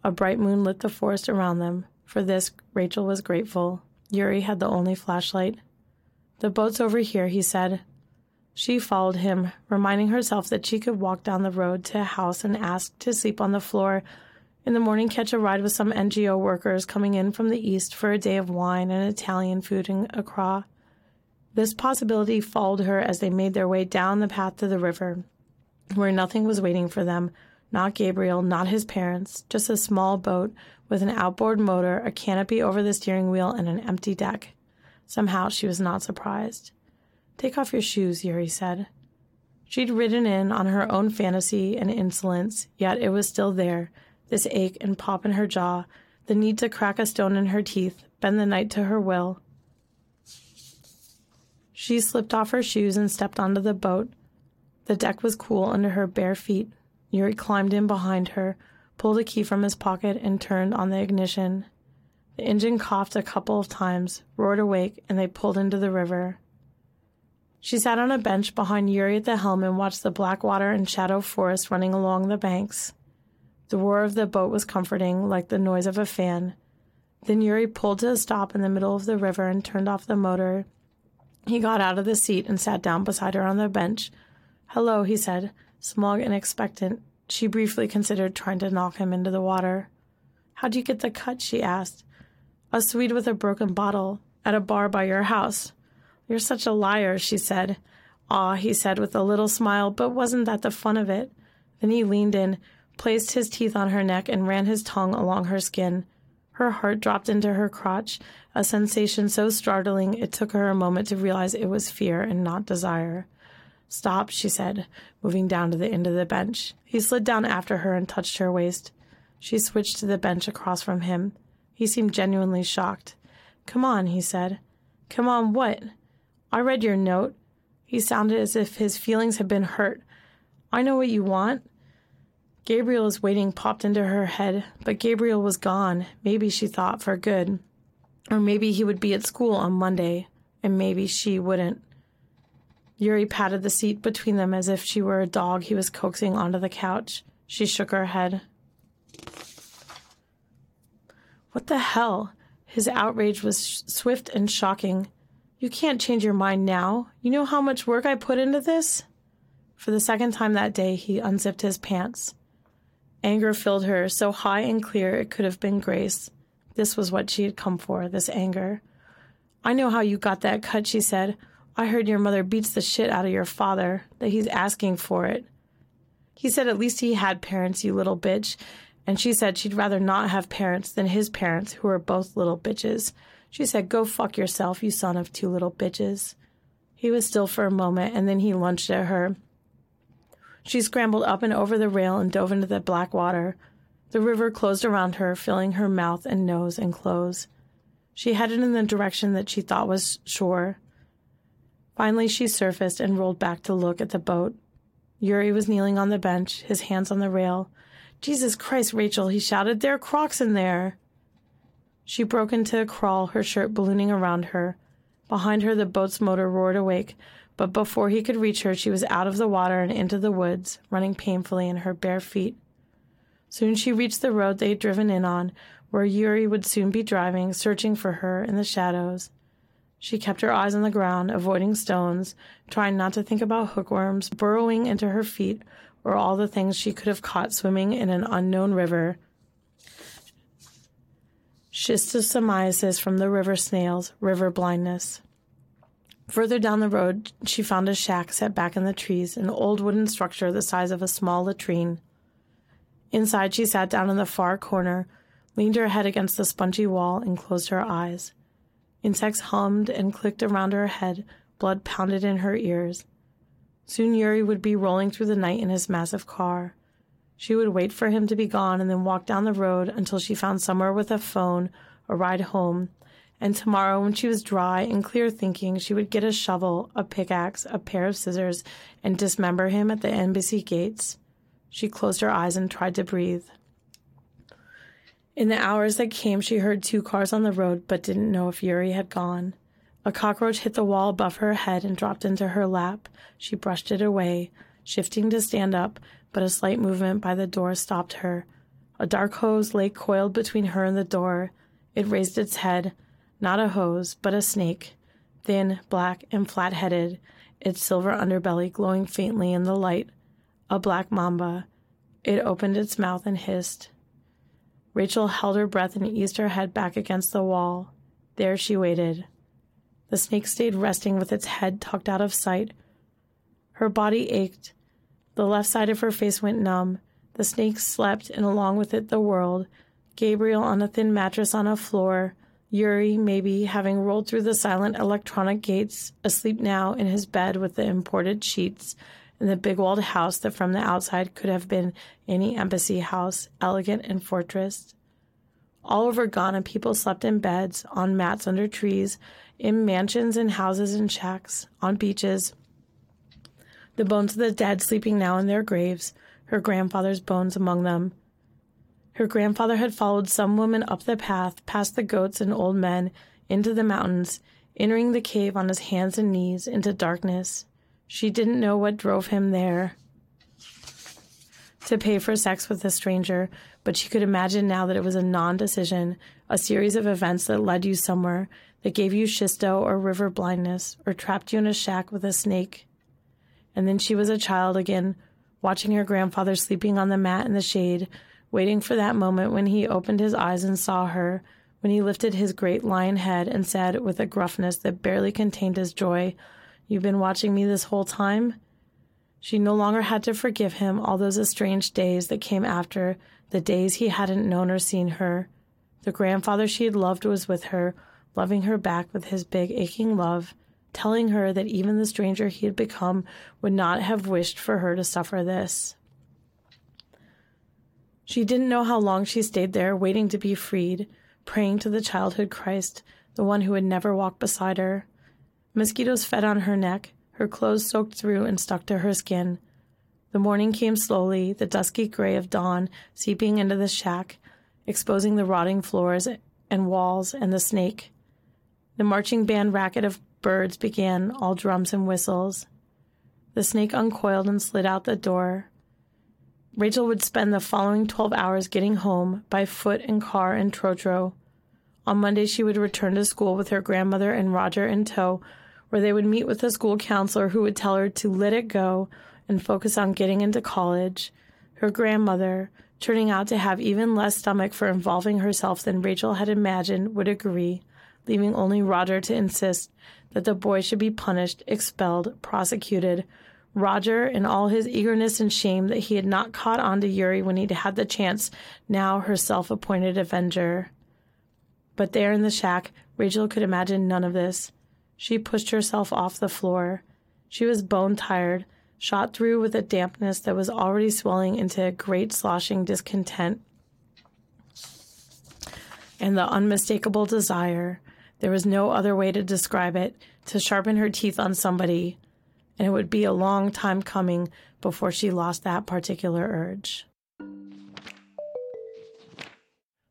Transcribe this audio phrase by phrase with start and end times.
[0.03, 1.85] A bright moon lit the forest around them.
[2.05, 3.81] For this, Rachel was grateful.
[4.09, 5.59] Yuri had the only flashlight.
[6.39, 7.81] The boat's over here, he said.
[8.53, 12.43] She followed him, reminding herself that she could walk down the road to a house
[12.43, 14.03] and ask to sleep on the floor.
[14.65, 17.95] In the morning, catch a ride with some NGO workers coming in from the east
[17.95, 20.65] for a day of wine and Italian food in Accra.
[21.53, 25.23] This possibility followed her as they made their way down the path to the river,
[25.95, 27.31] where nothing was waiting for them
[27.71, 30.53] not Gabriel, not his parents, just a small boat
[30.87, 34.55] with an outboard motor, a canopy over the steering wheel, and an empty deck.
[35.05, 36.71] Somehow she was not surprised.
[37.37, 38.87] Take off your shoes, Yuri said.
[39.65, 43.91] She'd ridden in on her own fantasy and insolence, yet it was still there
[44.29, 45.85] this ache and pop in her jaw,
[46.27, 49.41] the need to crack a stone in her teeth, bend the night to her will.
[51.73, 54.11] She slipped off her shoes and stepped onto the boat.
[54.89, 56.73] The deck was cool under her bare feet.
[57.11, 58.57] Yuri climbed in behind her,
[58.97, 61.65] pulled a key from his pocket, and turned on the ignition.
[62.37, 66.39] The engine coughed a couple of times, roared awake, and they pulled into the river.
[67.59, 70.71] She sat on a bench behind Yuri at the helm and watched the black water
[70.71, 72.91] and shadow forest running along the banks.
[73.67, 76.55] The roar of the boat was comforting, like the noise of a fan.
[77.27, 80.07] Then Yuri pulled to a stop in the middle of the river and turned off
[80.07, 80.65] the motor.
[81.45, 84.09] He got out of the seat and sat down beside her on the bench.
[84.73, 87.01] Hello, he said, smug and expectant.
[87.27, 89.89] She briefly considered trying to knock him into the water.
[90.53, 91.41] How'd you get the cut?
[91.41, 92.03] she asked.
[92.71, 95.71] A Swede with a broken bottle at a bar by your house.
[96.27, 97.77] You're such a liar, she said.
[98.29, 101.31] Ah, he said with a little smile, but wasn't that the fun of it?
[101.81, 102.59] Then he leaned in,
[102.95, 106.05] placed his teeth on her neck, and ran his tongue along her skin.
[106.51, 108.19] Her heart dropped into her crotch,
[108.53, 112.43] a sensation so startling it took her a moment to realize it was fear and
[112.43, 113.25] not desire.
[113.89, 114.85] Stop, she said,
[115.23, 116.75] moving down to the end of the bench.
[116.85, 118.91] He slid down after her and touched her waist.
[119.39, 121.33] She switched to the bench across from him.
[121.73, 123.15] He seemed genuinely shocked.
[123.65, 124.59] Come on, he said.
[125.09, 125.81] Come on, what?
[126.51, 127.35] I read your note.
[127.83, 130.03] He sounded as if his feelings had been hurt.
[130.71, 131.63] I know what you want.
[132.65, 137.17] Gabriel is waiting popped into her head, but Gabriel was gone, maybe she thought for
[137.17, 137.57] good.
[138.29, 140.27] Or maybe he would be at school on Monday,
[140.61, 141.81] and maybe she wouldn't.
[142.99, 146.35] Yuri patted the seat between them as if she were a dog he was coaxing
[146.35, 147.23] onto the couch.
[147.47, 148.41] She shook her head.
[151.53, 152.33] What the hell?
[152.65, 155.07] His outrage was swift and shocking.
[155.59, 157.07] You can't change your mind now.
[157.21, 159.03] You know how much work I put into this?
[159.75, 162.35] For the second time that day, he unzipped his pants.
[163.23, 166.29] Anger filled her, so high and clear it could have been grace.
[166.75, 168.81] This was what she had come for, this anger.
[169.63, 171.37] I know how you got that cut, she said.
[171.79, 175.25] I heard your mother beats the shit out of your father, that he's asking for
[175.25, 175.45] it.
[176.35, 178.57] He said at least he had parents, you little bitch.
[179.07, 182.57] And she said she'd rather not have parents than his parents, who were both little
[182.57, 183.13] bitches.
[183.49, 186.35] She said, Go fuck yourself, you son of two little bitches.
[186.95, 189.37] He was still for a moment, and then he lunged at her.
[190.63, 193.55] She scrambled up and over the rail and dove into the black water.
[194.11, 197.47] The river closed around her, filling her mouth and nose and clothes.
[198.13, 200.79] She headed in the direction that she thought was shore.
[201.99, 204.55] Finally, she surfaced and rolled back to look at the boat.
[205.19, 207.69] Yuri was kneeling on the bench, his hands on the rail.
[208.21, 210.97] Jesus Christ, Rachel, he shouted, there are crocs in there.
[212.05, 214.77] She broke into a crawl, her shirt ballooning around her.
[215.27, 217.17] Behind her, the boat's motor roared awake,
[217.57, 220.31] but before he could reach her, she was out of the water and into the
[220.31, 222.55] woods, running painfully in her bare feet.
[223.49, 225.51] Soon she reached the road they had driven in on,
[225.89, 229.31] where Yuri would soon be driving, searching for her in the shadows.
[229.99, 232.35] She kept her eyes on the ground, avoiding stones,
[232.69, 235.61] trying not to think about hookworms burrowing into her feet
[236.03, 239.17] or all the things she could have caught swimming in an unknown river
[241.79, 245.21] schistosomiasis from the river snails, river blindness.
[246.27, 249.79] Further down the road, she found a shack set back in the trees, an old
[249.79, 251.99] wooden structure the size of a small latrine.
[253.11, 255.07] Inside, she sat down in the far corner,
[255.55, 258.33] leaned her head against the spongy wall, and closed her eyes.
[259.01, 261.25] Insects hummed and clicked around her head,
[261.57, 263.05] blood pounded in her ears.
[263.85, 266.75] Soon Yuri would be rolling through the night in his massive car.
[267.37, 270.19] She would wait for him to be gone and then walk down the road until
[270.19, 271.69] she found somewhere with a phone,
[272.09, 272.89] a ride home.
[273.39, 277.05] And tomorrow, when she was dry and clear thinking, she would get a shovel, a
[277.05, 278.65] pickaxe, a pair of scissors,
[279.01, 281.17] and dismember him at the embassy gates.
[281.69, 283.45] She closed her eyes and tried to breathe.
[285.39, 288.49] In the hours that came, she heard two cars on the road, but didn't know
[288.49, 289.53] if Yuri had gone.
[290.03, 293.07] A cockroach hit the wall above her head and dropped into her lap.
[293.37, 294.51] She brushed it away,
[294.83, 295.97] shifting to stand up,
[296.33, 298.45] but a slight movement by the door stopped her.
[298.99, 301.53] A dark hose lay coiled between her and the door.
[301.95, 302.91] It raised its head,
[303.39, 304.97] not a hose, but a snake,
[305.45, 307.17] thin, black, and flat headed,
[307.61, 310.09] its silver underbelly glowing faintly in the light.
[310.69, 311.65] A black mamba.
[312.25, 313.89] It opened its mouth and hissed.
[314.93, 317.93] Rachel held her breath and eased her head back against the wall.
[318.35, 319.25] There she waited.
[320.09, 322.73] The snake stayed resting with its head tucked out of sight.
[323.73, 324.73] Her body ached,
[325.39, 326.99] the left side of her face went numb.
[327.35, 329.67] The snake slept, and along with it the world.
[330.17, 332.35] Gabriel on a thin mattress on a floor,
[332.69, 337.75] Yuri, maybe, having rolled through the silent electronic gates, asleep now in his bed with
[337.75, 338.97] the imported sheets,
[339.39, 341.93] in the big walled house that from the outside could have been
[342.27, 344.93] any embassy house, elegant and fortress.
[345.83, 349.17] All over Ghana, people slept in beds, on mats under trees,
[349.57, 352.53] in mansions and houses and shacks, on beaches.
[353.95, 356.13] The bones of the dead sleeping now in their graves,
[356.45, 358.13] her grandfather's bones among them.
[359.13, 363.11] Her grandfather had followed some woman up the path, past the goats and old men,
[363.49, 364.39] into the mountains,
[364.77, 367.65] entering the cave on his hands and knees into darkness.
[368.11, 369.95] She didn't know what drove him there
[371.85, 373.51] to pay for sex with a stranger,
[373.83, 376.17] but she could imagine now that it was a non decision,
[376.49, 378.49] a series of events that led you somewhere,
[378.81, 382.33] that gave you schisto or river blindness, or trapped you in a shack with a
[382.33, 382.87] snake.
[383.75, 385.15] And then she was a child again,
[385.61, 388.07] watching her grandfather sleeping on the mat in the shade,
[388.49, 391.43] waiting for that moment when he opened his eyes and saw her,
[391.81, 395.77] when he lifted his great lion head and said, with a gruffness that barely contained
[395.77, 396.33] his joy,
[396.89, 398.55] You've been watching me this whole time?
[399.39, 403.15] She no longer had to forgive him all those estranged days that came after,
[403.51, 405.49] the days he hadn't known or seen her.
[406.01, 407.93] The grandfather she had loved was with her,
[408.35, 410.55] loving her back with his big aching love,
[410.91, 413.23] telling her that even the stranger he had become
[413.61, 415.95] would not have wished for her to suffer this.
[418.25, 421.07] She didn't know how long she stayed there, waiting to be freed,
[421.45, 423.03] praying to the childhood Christ,
[423.35, 425.05] the one who would never walk beside her.
[425.79, 429.59] Mosquitoes fed on her neck, her clothes soaked through and stuck to her skin.
[430.33, 434.39] The morning came slowly, the dusky gray of dawn seeping into the shack,
[434.85, 436.27] exposing the rotting floors
[436.69, 438.11] and walls and the snake.
[438.97, 442.65] The marching band racket of birds began, all drums and whistles.
[443.53, 445.69] The snake uncoiled and slid out the door.
[446.75, 451.35] Rachel would spend the following 12 hours getting home by foot and car and trotro.
[452.05, 455.39] On Monday, she would return to school with her grandmother and Roger in tow,
[455.89, 458.67] where they would meet with a school counselor who would tell her to let it
[458.67, 459.09] go
[459.47, 461.33] and focus on getting into college.
[461.75, 466.49] Her grandmother, turning out to have even less stomach for involving herself than Rachel had
[466.49, 467.81] imagined, would agree,
[468.27, 469.91] leaving only Roger to insist
[470.31, 473.25] that the boy should be punished, expelled, prosecuted,
[473.73, 477.41] Roger, in all his eagerness and shame that he had not caught on to Yuri
[477.41, 478.51] when he'd had the chance,
[478.87, 480.91] now her self appointed avenger.
[481.95, 484.71] But there in the shack, Rachel could imagine none of this.
[485.19, 487.03] She pushed herself off the floor.
[487.49, 488.65] She was bone tired,
[488.97, 493.61] shot through with a dampness that was already swelling into a great sloshing discontent.
[496.21, 497.99] And the unmistakable desire,
[498.39, 502.17] there was no other way to describe it, to sharpen her teeth on somebody
[502.79, 504.49] and it would be a long time coming
[504.81, 507.05] before she lost that particular urge.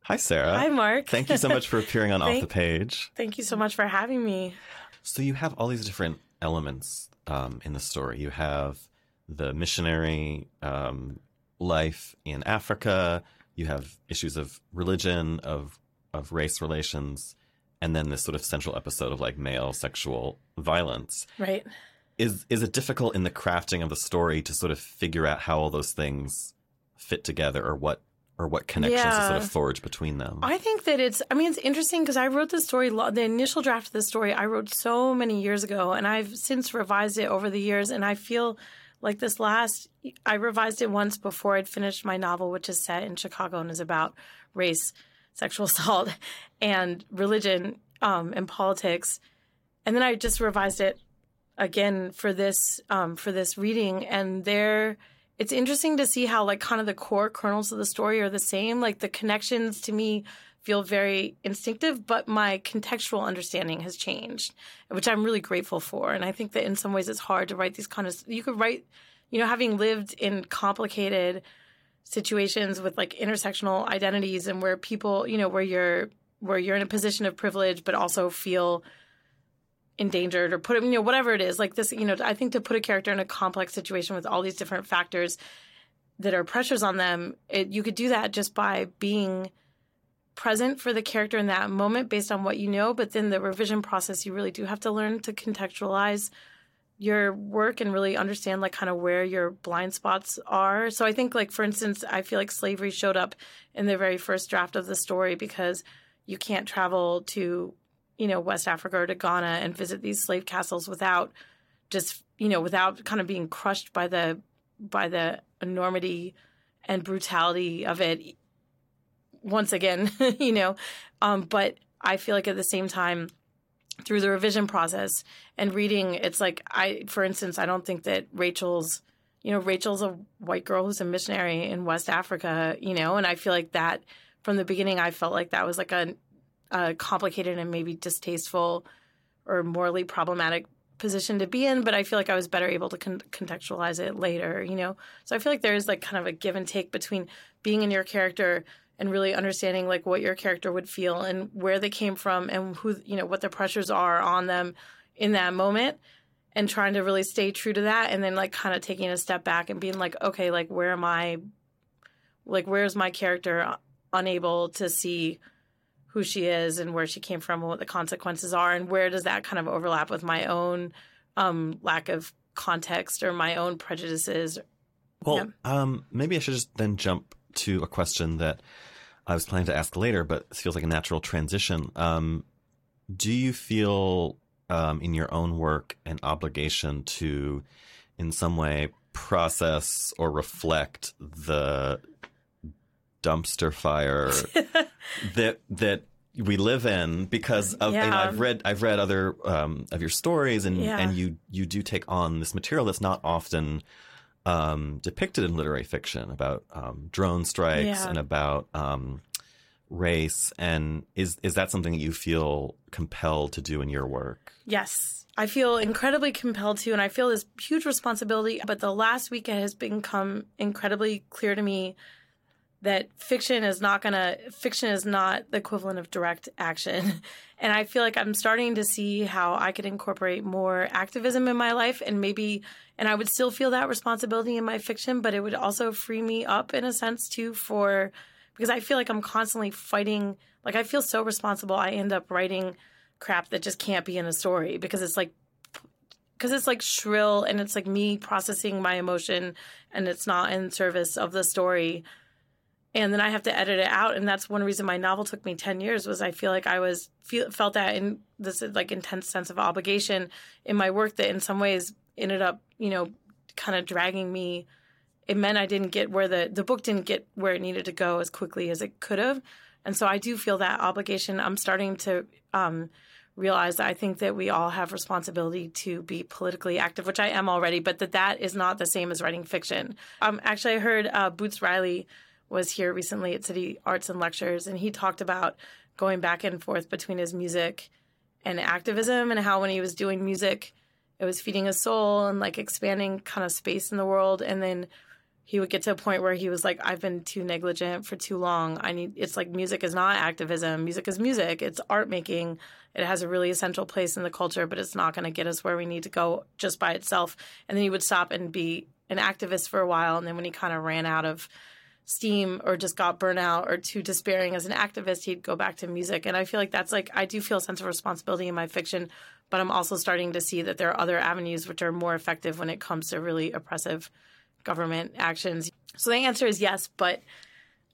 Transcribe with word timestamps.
Hi, 0.04 0.16
Sarah. 0.16 0.58
Hi, 0.58 0.68
Mark. 0.68 1.08
Thank 1.08 1.30
you 1.30 1.36
so 1.38 1.48
much 1.48 1.68
for 1.68 1.78
appearing 1.78 2.12
on 2.12 2.22
Off 2.22 2.40
the 2.40 2.46
Page. 2.46 3.10
Thank 3.16 3.38
you 3.38 3.44
so 3.44 3.56
much 3.56 3.74
for 3.74 3.86
having 3.86 4.22
me. 4.22 4.54
So 5.08 5.22
you 5.22 5.34
have 5.34 5.54
all 5.54 5.68
these 5.68 5.84
different 5.84 6.18
elements 6.42 7.08
um, 7.26 7.60
in 7.64 7.72
the 7.72 7.80
story. 7.80 8.20
You 8.20 8.30
have 8.30 8.78
the 9.28 9.54
missionary 9.54 10.48
um, 10.62 11.20
life 11.58 12.14
in 12.24 12.42
Africa. 12.44 13.22
You 13.54 13.66
have 13.66 13.98
issues 14.08 14.36
of 14.36 14.60
religion, 14.72 15.40
of 15.40 15.78
of 16.12 16.32
race 16.32 16.60
relations, 16.60 17.36
and 17.80 17.96
then 17.96 18.10
this 18.10 18.22
sort 18.22 18.34
of 18.34 18.44
central 18.44 18.76
episode 18.76 19.12
of 19.12 19.20
like 19.20 19.38
male 19.38 19.72
sexual 19.72 20.38
violence. 20.58 21.26
Right. 21.38 21.66
Is 22.18 22.44
is 22.50 22.62
it 22.62 22.72
difficult 22.72 23.14
in 23.14 23.24
the 23.24 23.30
crafting 23.30 23.82
of 23.82 23.88
the 23.88 23.96
story 23.96 24.42
to 24.42 24.52
sort 24.52 24.70
of 24.70 24.78
figure 24.78 25.26
out 25.26 25.40
how 25.40 25.58
all 25.58 25.70
those 25.70 25.92
things 25.92 26.54
fit 26.96 27.24
together, 27.24 27.64
or 27.64 27.74
what 27.74 28.02
or 28.38 28.46
what 28.48 28.66
connections 28.68 29.02
to 29.02 29.10
sort 29.10 29.30
Yeah. 29.32 29.36
of 29.38 29.50
forge 29.50 29.82
between 29.82 30.18
them? 30.18 30.38
I 30.42 30.58
think 30.58 30.84
that 30.84 31.00
it's, 31.00 31.20
I 31.30 31.34
mean, 31.34 31.48
it's 31.48 31.58
interesting 31.58 32.02
because 32.02 32.16
I 32.16 32.28
wrote 32.28 32.50
this 32.50 32.66
story, 32.66 32.88
the 32.88 33.22
initial 33.22 33.62
draft 33.62 33.88
of 33.88 33.92
the 33.92 34.02
story, 34.02 34.32
I 34.32 34.46
wrote 34.46 34.72
so 34.72 35.12
many 35.14 35.42
years 35.42 35.64
ago, 35.64 35.92
and 35.92 36.06
I've 36.06 36.36
since 36.36 36.72
revised 36.72 37.18
it 37.18 37.26
over 37.26 37.50
the 37.50 37.60
years. 37.60 37.90
And 37.90 38.04
I 38.04 38.14
feel 38.14 38.56
like 39.00 39.18
this 39.18 39.40
last, 39.40 39.88
I 40.24 40.34
revised 40.34 40.82
it 40.82 40.90
once 40.90 41.18
before 41.18 41.56
I'd 41.56 41.68
finished 41.68 42.04
my 42.04 42.16
novel, 42.16 42.50
which 42.50 42.68
is 42.68 42.84
set 42.84 43.02
in 43.02 43.16
Chicago 43.16 43.58
and 43.58 43.70
is 43.70 43.80
about 43.80 44.14
race, 44.54 44.92
sexual 45.34 45.66
assault, 45.70 46.08
and 46.60 47.04
religion 47.10 47.80
um, 48.02 48.32
and 48.36 48.46
politics. 48.46 49.18
And 49.84 49.96
then 49.96 50.02
I 50.02 50.14
just 50.14 50.38
revised 50.40 50.80
it 50.80 50.98
again 51.56 52.12
for 52.12 52.32
this 52.32 52.78
um, 52.88 53.16
for 53.16 53.32
this 53.32 53.58
reading, 53.58 54.06
and 54.06 54.44
there 54.44 54.96
it's 55.38 55.52
interesting 55.52 55.96
to 55.98 56.06
see 56.06 56.26
how 56.26 56.44
like 56.44 56.60
kind 56.60 56.80
of 56.80 56.86
the 56.86 56.94
core 56.94 57.30
kernels 57.30 57.70
of 57.70 57.78
the 57.78 57.86
story 57.86 58.20
are 58.20 58.30
the 58.30 58.38
same. 58.38 58.80
Like 58.80 58.98
the 58.98 59.08
connections 59.08 59.80
to 59.82 59.92
me 59.92 60.24
feel 60.62 60.82
very 60.82 61.36
instinctive, 61.44 62.06
but 62.06 62.26
my 62.26 62.58
contextual 62.58 63.22
understanding 63.22 63.80
has 63.80 63.96
changed, 63.96 64.54
which 64.88 65.06
I'm 65.06 65.24
really 65.24 65.40
grateful 65.40 65.80
for. 65.80 66.12
And 66.12 66.24
I 66.24 66.32
think 66.32 66.52
that 66.52 66.64
in 66.64 66.76
some 66.76 66.92
ways 66.92 67.08
it's 67.08 67.20
hard 67.20 67.48
to 67.48 67.56
write 67.56 67.74
these 67.74 67.86
kind 67.86 68.08
of 68.08 68.16
you 68.26 68.42
could 68.42 68.58
write, 68.58 68.84
you 69.30 69.38
know, 69.38 69.46
having 69.46 69.76
lived 69.76 70.14
in 70.14 70.44
complicated 70.44 71.42
situations 72.02 72.80
with 72.80 72.98
like 72.98 73.14
intersectional 73.14 73.86
identities 73.86 74.48
and 74.48 74.60
where 74.60 74.76
people, 74.76 75.26
you 75.26 75.38
know, 75.38 75.48
where 75.48 75.62
you're 75.62 76.10
where 76.40 76.58
you're 76.58 76.76
in 76.76 76.82
a 76.82 76.86
position 76.86 77.26
of 77.26 77.36
privilege 77.36 77.84
but 77.84 77.94
also 77.94 78.28
feel 78.28 78.82
endangered 79.98 80.52
or 80.52 80.58
put 80.58 80.76
it, 80.76 80.84
you 80.84 80.90
know 80.90 81.00
whatever 81.00 81.34
it 81.34 81.40
is 81.40 81.58
like 81.58 81.74
this 81.74 81.92
you 81.92 82.04
know 82.04 82.16
i 82.22 82.32
think 82.32 82.52
to 82.52 82.60
put 82.60 82.76
a 82.76 82.80
character 82.80 83.12
in 83.12 83.18
a 83.18 83.24
complex 83.24 83.74
situation 83.74 84.14
with 84.14 84.26
all 84.26 84.42
these 84.42 84.56
different 84.56 84.86
factors 84.86 85.36
that 86.20 86.34
are 86.34 86.44
pressures 86.44 86.82
on 86.82 86.96
them 86.96 87.34
it, 87.48 87.68
you 87.68 87.82
could 87.82 87.94
do 87.94 88.10
that 88.10 88.32
just 88.32 88.54
by 88.54 88.86
being 88.98 89.50
present 90.36 90.80
for 90.80 90.92
the 90.92 91.02
character 91.02 91.36
in 91.36 91.48
that 91.48 91.68
moment 91.68 92.08
based 92.08 92.30
on 92.30 92.44
what 92.44 92.58
you 92.58 92.68
know 92.68 92.94
but 92.94 93.10
then 93.10 93.30
the 93.30 93.40
revision 93.40 93.82
process 93.82 94.24
you 94.24 94.32
really 94.32 94.52
do 94.52 94.64
have 94.64 94.80
to 94.80 94.90
learn 94.90 95.18
to 95.18 95.32
contextualize 95.32 96.30
your 96.98 97.32
work 97.32 97.80
and 97.80 97.92
really 97.92 98.16
understand 98.16 98.60
like 98.60 98.72
kind 98.72 98.90
of 98.90 98.96
where 98.96 99.22
your 99.22 99.50
blind 99.50 99.94
spots 99.94 100.38
are. 100.46 100.90
So 100.90 101.06
i 101.06 101.12
think 101.12 101.34
like 101.34 101.52
for 101.52 101.62
instance 101.64 102.04
i 102.08 102.22
feel 102.22 102.38
like 102.38 102.50
slavery 102.50 102.90
showed 102.90 103.16
up 103.16 103.34
in 103.74 103.86
the 103.86 103.96
very 103.96 104.18
first 104.18 104.50
draft 104.50 104.76
of 104.76 104.86
the 104.86 104.96
story 104.96 105.36
because 105.36 105.84
you 106.26 106.36
can't 106.36 106.68
travel 106.68 107.22
to 107.22 107.72
you 108.18 108.28
know 108.28 108.40
West 108.40 108.68
Africa 108.68 108.98
or 108.98 109.06
to 109.06 109.14
Ghana 109.14 109.60
and 109.62 109.76
visit 109.76 110.02
these 110.02 110.24
slave 110.24 110.44
castles 110.44 110.88
without 110.88 111.32
just 111.90 112.22
you 112.36 112.48
know 112.48 112.60
without 112.60 113.04
kind 113.04 113.20
of 113.20 113.26
being 113.26 113.48
crushed 113.48 113.92
by 113.92 114.08
the 114.08 114.40
by 114.78 115.08
the 115.08 115.40
enormity 115.62 116.34
and 116.84 117.02
brutality 117.02 117.86
of 117.86 118.00
it 118.00 118.36
once 119.42 119.72
again 119.72 120.10
you 120.38 120.52
know. 120.52 120.76
Um 121.22 121.42
but 121.42 121.76
I 122.00 122.16
feel 122.16 122.34
like 122.34 122.48
at 122.48 122.56
the 122.56 122.62
same 122.62 122.88
time, 122.88 123.28
through 124.04 124.20
the 124.20 124.30
revision 124.30 124.66
process 124.66 125.24
and 125.56 125.74
reading, 125.74 126.14
it's 126.14 126.40
like 126.40 126.62
I, 126.70 127.04
for 127.08 127.24
instance, 127.24 127.58
I 127.58 127.66
don't 127.66 127.84
think 127.84 128.04
that 128.04 128.26
Rachel's, 128.32 129.02
you 129.42 129.50
know, 129.50 129.58
Rachel's 129.58 130.02
a 130.02 130.16
white 130.38 130.64
girl 130.64 130.84
who's 130.84 131.00
a 131.00 131.04
missionary 131.04 131.64
in 131.64 131.84
West 131.84 132.08
Africa, 132.08 132.76
you 132.80 132.94
know, 132.94 133.16
and 133.16 133.26
I 133.26 133.34
feel 133.34 133.52
like 133.52 133.72
that 133.72 134.02
from 134.42 134.56
the 134.56 134.64
beginning, 134.64 135.00
I 135.00 135.10
felt 135.10 135.32
like 135.32 135.50
that 135.50 135.66
was 135.66 135.78
like 135.78 135.92
a, 135.92 136.14
a 136.70 136.94
complicated 136.94 137.58
and 137.58 137.70
maybe 137.70 137.94
distasteful 137.94 138.84
or 139.46 139.62
morally 139.62 140.04
problematic 140.04 140.66
position 140.98 141.38
to 141.38 141.46
be 141.46 141.64
in, 141.64 141.82
but 141.82 141.94
I 141.94 142.02
feel 142.02 142.18
like 142.18 142.28
I 142.28 142.34
was 142.34 142.48
better 142.48 142.68
able 142.68 142.88
to 142.90 142.98
con- 142.98 143.22
contextualize 143.30 144.00
it 144.00 144.16
later, 144.16 144.62
you 144.62 144.74
know? 144.74 144.96
So 145.24 145.34
I 145.34 145.38
feel 145.38 145.52
like 145.52 145.62
there's 145.62 145.88
like 145.88 146.00
kind 146.00 146.20
of 146.20 146.26
a 146.26 146.32
give 146.32 146.56
and 146.56 146.66
take 146.66 146.90
between 146.90 147.28
being 147.62 147.82
in 147.82 147.90
your 147.90 148.04
character 148.04 148.64
and 148.98 149.10
really 149.10 149.32
understanding 149.34 149.86
like 149.86 150.04
what 150.06 150.20
your 150.20 150.34
character 150.34 150.72
would 150.72 150.88
feel 150.88 151.20
and 151.20 151.50
where 151.52 151.78
they 151.78 151.90
came 151.90 152.16
from 152.16 152.50
and 152.50 152.74
who, 152.76 152.96
you 153.04 153.16
know, 153.16 153.26
what 153.26 153.40
the 153.40 153.48
pressures 153.48 153.90
are 153.90 154.20
on 154.20 154.46
them 154.46 154.74
in 155.14 155.32
that 155.32 155.54
moment 155.54 155.98
and 156.52 156.68
trying 156.68 156.94
to 156.94 157.00
really 157.00 157.22
stay 157.22 157.52
true 157.52 157.72
to 157.72 157.82
that 157.82 158.10
and 158.10 158.22
then 158.22 158.34
like 158.34 158.50
kind 158.50 158.74
of 158.74 158.80
taking 158.80 159.08
a 159.08 159.16
step 159.16 159.44
back 159.44 159.70
and 159.70 159.80
being 159.80 159.98
like, 159.98 160.16
okay, 160.20 160.50
like 160.50 160.68
where 160.68 160.90
am 160.90 161.04
I, 161.04 161.38
like 162.44 162.66
where's 162.66 162.96
my 162.96 163.10
character 163.10 163.76
unable 164.12 164.70
to 164.70 164.88
see 164.88 165.38
who 166.08 166.22
she 166.22 166.46
is 166.46 166.78
and 166.78 166.92
where 166.94 167.06
she 167.06 167.20
came 167.20 167.40
from 167.40 167.60
and 167.60 167.68
what 167.68 167.78
the 167.78 167.86
consequences 167.86 168.52
are 168.54 168.72
and 168.74 168.88
where 168.88 169.10
does 169.10 169.24
that 169.24 169.44
kind 169.44 169.58
of 169.58 169.68
overlap 169.68 170.10
with 170.10 170.22
my 170.22 170.46
own 170.46 170.92
um, 171.36 171.78
lack 171.82 172.08
of 172.08 172.32
context 172.54 173.22
or 173.22 173.32
my 173.32 173.56
own 173.56 173.78
prejudices 173.78 174.58
Well, 175.24 175.36
Yeah. 175.36 175.44
um, 175.64 176.04
maybe 176.10 176.36
I 176.36 176.38
should 176.40 176.54
just 176.54 176.70
then 176.76 176.96
jump 176.96 177.34
to 177.56 177.82
a 177.82 177.86
question 177.86 178.38
that 178.38 178.60
I 179.26 179.34
was 179.34 179.44
planning 179.46 179.66
to 179.66 179.76
ask 179.76 179.96
later, 179.96 180.24
but 180.24 180.46
it 180.50 180.56
feels 180.56 180.74
like 180.74 180.84
a 180.84 180.88
natural 180.88 181.20
transition. 181.20 181.90
Um, 181.96 182.44
do 183.14 183.32
you 183.32 183.52
feel 183.52 184.38
um, 184.70 185.00
in 185.02 185.14
your 185.14 185.32
own 185.32 185.58
work 185.58 185.96
an 186.06 186.18
obligation 186.22 187.02
to, 187.04 187.62
in 188.18 188.32
some 188.32 188.56
way, 188.56 188.88
process 189.12 190.12
or 190.18 190.30
reflect 190.30 191.12
the 191.18 192.00
dumpster 193.28 193.72
fire 193.72 194.30
that 195.34 195.60
that 195.70 196.02
we 196.36 196.56
live 196.56 196.86
in 196.86 197.24
because 197.26 197.74
of 197.74 197.92
Yeah. 197.94 198.16
I've 198.16 198.38
read 198.40 198.62
I've 198.64 198.82
read 198.82 198.98
other 198.98 199.34
um, 199.44 199.86
of 199.92 200.00
your 200.00 200.10
stories 200.10 200.64
and 200.64 200.76
Yeah. 200.78 200.98
and 200.98 201.14
you 201.16 201.36
you 201.50 201.66
do 201.66 201.82
take 201.82 202.04
on 202.08 202.38
this 202.40 202.54
material 202.54 202.84
that's 202.86 203.00
not 203.00 203.20
often 203.24 203.82
um, 204.46 205.00
depicted 205.02 205.44
in 205.44 205.56
literary 205.56 205.84
fiction 205.84 206.30
about 206.30 206.64
um, 206.72 207.08
drone 207.10 207.44
strikes 207.44 207.86
Yeah. 207.86 208.08
and 208.08 208.18
about 208.18 208.68
um, 208.74 209.20
race 209.90 210.52
and 210.58 211.04
is 211.14 211.36
is 211.42 211.54
that 211.54 211.70
something 211.70 211.92
that 211.92 211.98
you 212.00 212.12
feel 212.12 212.74
compelled 212.90 213.52
to 213.54 213.60
do 213.60 213.80
in 213.82 213.88
your 213.88 214.06
work? 214.06 214.52
Yes. 214.66 215.24
I 215.36 215.46
feel 215.46 215.76
incredibly 215.76 216.32
compelled 216.32 216.78
to, 216.78 216.92
and 216.92 217.00
I 217.00 217.06
feel 217.08 217.28
this 217.28 217.46
huge 217.60 217.86
responsibility. 217.86 218.60
But 218.66 218.80
the 218.80 218.92
last 218.92 219.30
week 219.30 219.48
it 219.48 219.54
has 219.54 219.72
become 219.72 220.46
incredibly 220.58 221.22
clear 221.30 221.54
to 221.54 221.62
me 221.62 221.94
that 222.82 223.08
fiction 223.16 223.64
is 223.64 223.80
not 223.80 224.02
gonna, 224.02 224.36
fiction 224.52 224.90
is 224.90 225.04
not 225.04 225.50
the 225.50 225.56
equivalent 225.56 225.98
of 225.98 226.10
direct 226.10 226.48
action. 226.58 227.22
And 227.60 227.72
I 227.72 227.82
feel 227.82 228.04
like 228.04 228.16
I'm 228.16 228.34
starting 228.34 228.76
to 228.76 228.84
see 228.84 229.22
how 229.24 229.56
I 229.56 229.72
could 229.72 229.84
incorporate 229.84 230.44
more 230.44 230.86
activism 230.92 231.48
in 231.48 231.56
my 231.56 231.72
life 231.72 232.00
and 232.06 232.20
maybe, 232.20 232.62
and 232.96 233.08
I 233.08 233.16
would 233.16 233.28
still 233.28 233.50
feel 233.50 233.72
that 233.72 233.88
responsibility 233.88 234.56
in 234.56 234.64
my 234.64 234.78
fiction, 234.78 235.22
but 235.22 235.34
it 235.34 235.40
would 235.40 235.56
also 235.56 235.90
free 235.90 236.22
me 236.22 236.44
up 236.44 236.72
in 236.72 236.84
a 236.84 236.92
sense 236.92 237.28
too 237.28 237.54
for, 237.54 238.12
because 238.54 238.70
I 238.70 238.78
feel 238.78 238.96
like 238.96 239.08
I'm 239.08 239.22
constantly 239.22 239.72
fighting, 239.72 240.36
like 240.64 240.76
I 240.76 240.84
feel 240.84 241.02
so 241.02 241.22
responsible. 241.22 241.74
I 241.74 241.90
end 241.90 242.12
up 242.12 242.30
writing 242.30 242.76
crap 243.18 243.48
that 243.48 243.62
just 243.62 243.80
can't 243.80 244.04
be 244.04 244.18
in 244.18 244.26
a 244.26 244.32
story 244.32 244.78
because 244.78 245.02
it's 245.02 245.16
like 245.16 245.32
because 246.36 246.52
it's 246.52 246.68
like 246.68 246.80
shrill 246.80 247.42
and 247.42 247.60
it's 247.60 247.74
like 247.74 247.88
me 247.88 248.16
processing 248.16 248.80
my 248.80 248.94
emotion 248.94 249.54
and 249.92 250.06
it's 250.06 250.26
not 250.26 250.52
in 250.52 250.70
service 250.70 251.16
of 251.16 251.32
the 251.32 251.42
story 251.42 252.04
and 252.94 253.12
then 253.12 253.20
i 253.20 253.30
have 253.30 253.42
to 253.42 253.56
edit 253.56 253.78
it 253.78 253.88
out 253.88 254.16
and 254.16 254.26
that's 254.26 254.48
one 254.48 254.62
reason 254.62 254.86
my 254.86 254.96
novel 254.96 255.24
took 255.24 255.44
me 255.44 255.54
10 255.54 255.80
years 255.80 256.06
was 256.06 256.22
i 256.22 256.30
feel 256.30 256.50
like 256.50 256.66
i 256.66 256.80
was 256.80 257.10
feel, 257.22 257.50
felt 257.50 257.74
that 257.74 257.96
in 257.96 258.18
this 258.38 258.62
like 258.72 258.92
intense 258.92 259.28
sense 259.28 259.50
of 259.50 259.58
obligation 259.58 260.30
in 260.64 260.76
my 260.76 260.90
work 260.90 261.16
that 261.16 261.28
in 261.28 261.40
some 261.40 261.60
ways 261.60 261.92
ended 262.16 262.42
up 262.42 262.60
you 262.78 262.90
know 262.90 263.08
kind 263.58 263.76
of 263.76 263.84
dragging 263.84 264.32
me. 264.32 264.66
It 265.26 265.36
meant 265.36 265.58
i 265.58 265.66
didn't 265.66 265.88
get 265.88 266.10
where 266.10 266.28
the 266.28 266.48
the 266.50 266.64
book 266.64 266.82
didn't 266.82 267.04
get 267.04 267.26
where 267.34 267.52
it 267.52 267.60
needed 267.60 267.84
to 267.84 267.92
go 267.92 268.20
as 268.20 268.30
quickly 268.30 268.70
as 268.70 268.80
it 268.80 269.00
could 269.00 269.18
have. 269.18 269.42
And 269.84 269.94
so 269.94 270.06
i 270.06 270.16
do 270.16 270.38
feel 270.38 270.58
that 270.58 270.80
obligation. 270.80 271.38
I'm 271.38 271.58
starting 271.58 271.96
to 271.96 272.24
um 272.54 272.88
realize 273.36 273.76
that 273.76 273.86
I 273.86 273.94
think 273.94 274.18
that 274.18 274.34
we 274.34 274.50
all 274.50 274.70
have 274.70 274.92
responsibility 274.92 275.68
to 275.68 276.02
be 276.02 276.24
politically 276.24 276.78
active, 276.80 277.06
which 277.06 277.20
I 277.20 277.28
am 277.28 277.48
already, 277.48 277.78
but 277.78 277.98
that 277.98 278.12
that 278.12 278.40
is 278.40 278.56
not 278.56 278.78
the 278.78 278.86
same 278.86 279.12
as 279.12 279.22
writing 279.22 279.44
fiction. 279.44 279.94
Um, 280.20 280.40
actually, 280.42 280.74
I 280.74 280.78
heard 280.80 281.08
uh, 281.12 281.30
Boots 281.30 281.62
Riley 281.62 282.08
was 282.48 282.70
here 282.70 282.92
recently 282.92 283.34
at 283.34 283.44
City 283.44 283.78
Arts 283.84 284.08
and 284.08 284.20
Lectures, 284.20 284.66
and 284.66 284.78
he 284.78 284.90
talked 284.90 285.20
about 285.20 285.56
going 285.96 286.20
back 286.20 286.44
and 286.44 286.62
forth 286.62 286.88
between 286.88 287.18
his 287.18 287.34
music 287.34 287.90
and 288.44 288.60
activism, 288.60 289.30
and 289.30 289.40
how 289.40 289.60
when 289.60 289.70
he 289.70 289.80
was 289.80 289.94
doing 289.94 290.24
music, 290.24 290.72
it 291.18 291.24
was 291.24 291.40
feeding 291.40 291.66
his 291.66 291.80
soul 291.80 292.26
and 292.26 292.40
like 292.40 292.58
expanding 292.58 293.20
kind 293.20 293.44
of 293.44 293.52
space 293.52 293.90
in 293.90 293.98
the 293.98 294.06
world, 294.06 294.40
and 294.42 294.62
then 294.62 294.86
he 295.44 295.60
would 295.60 295.70
get 295.70 295.80
to 295.80 295.92
a 295.92 295.94
point 295.94 296.22
where 296.22 296.34
he 296.34 296.50
was 296.50 296.62
like, 296.62 296.78
I've 296.84 297.00
been 297.00 297.24
too 297.24 297.42
negligent 297.42 298.04
for 298.04 298.16
too 298.16 298.36
long. 298.36 298.76
I 298.82 298.92
need, 298.92 299.14
it's 299.16 299.34
like 299.34 299.48
music 299.48 299.82
is 299.82 299.94
not 299.94 300.16
activism. 300.16 300.84
Music 300.84 301.08
is 301.08 301.18
music. 301.18 301.62
It's 301.62 301.80
art 301.88 302.10
making. 302.10 302.58
It 302.94 303.06
has 303.06 303.22
a 303.22 303.28
really 303.28 303.48
essential 303.48 303.86
place 303.86 304.18
in 304.18 304.24
the 304.24 304.30
culture, 304.30 304.66
but 304.66 304.78
it's 304.78 304.94
not 304.94 305.14
going 305.14 305.24
to 305.24 305.30
get 305.30 305.46
us 305.46 305.64
where 305.64 305.78
we 305.78 305.86
need 305.86 306.02
to 306.02 306.10
go 306.10 306.44
just 306.58 306.78
by 306.78 306.92
itself. 306.92 307.34
And 307.66 307.78
then 307.78 307.82
he 307.82 307.88
would 307.88 308.02
stop 308.02 308.30
and 308.30 308.52
be 308.52 308.88
an 309.08 309.16
activist 309.16 309.70
for 309.70 309.80
a 309.80 309.86
while. 309.86 310.18
And 310.18 310.26
then 310.26 310.36
when 310.36 310.44
he 310.44 310.50
kind 310.50 310.74
of 310.74 310.84
ran 310.84 311.06
out 311.06 311.24
of 311.24 311.48
steam 312.08 312.62
or 312.64 312.78
just 312.78 312.96
got 312.96 313.18
burnt 313.18 313.38
out 313.38 313.68
or 313.68 313.76
too 313.76 314.02
despairing 314.02 314.54
as 314.54 314.64
an 314.64 314.72
activist, 314.72 315.24
he'd 315.24 315.42
go 315.42 315.54
back 315.54 315.76
to 315.76 315.86
music. 315.86 316.24
And 316.24 316.34
I 316.34 316.46
feel 316.46 316.58
like 316.58 316.70
that's 316.70 316.90
like, 316.90 317.10
I 317.12 317.26
do 317.26 317.42
feel 317.42 317.58
a 317.58 317.60
sense 317.60 317.80
of 317.80 317.86
responsibility 317.86 318.48
in 318.48 318.54
my 318.54 318.66
fiction, 318.66 319.10
but 319.50 319.60
I'm 319.60 319.70
also 319.70 319.96
starting 319.96 320.32
to 320.32 320.40
see 320.40 320.62
that 320.62 320.78
there 320.78 320.88
are 320.88 320.98
other 320.98 321.18
avenues 321.18 321.68
which 321.68 321.82
are 321.82 321.92
more 321.92 322.14
effective 322.14 322.58
when 322.58 322.70
it 322.70 322.80
comes 322.80 323.10
to 323.10 323.20
really 323.20 323.52
oppressive 323.52 324.10
government 324.64 325.16
actions. 325.18 325.70
So 325.98 326.08
the 326.08 326.16
answer 326.16 326.46
is 326.46 326.62
yes, 326.62 326.88
but 326.96 327.20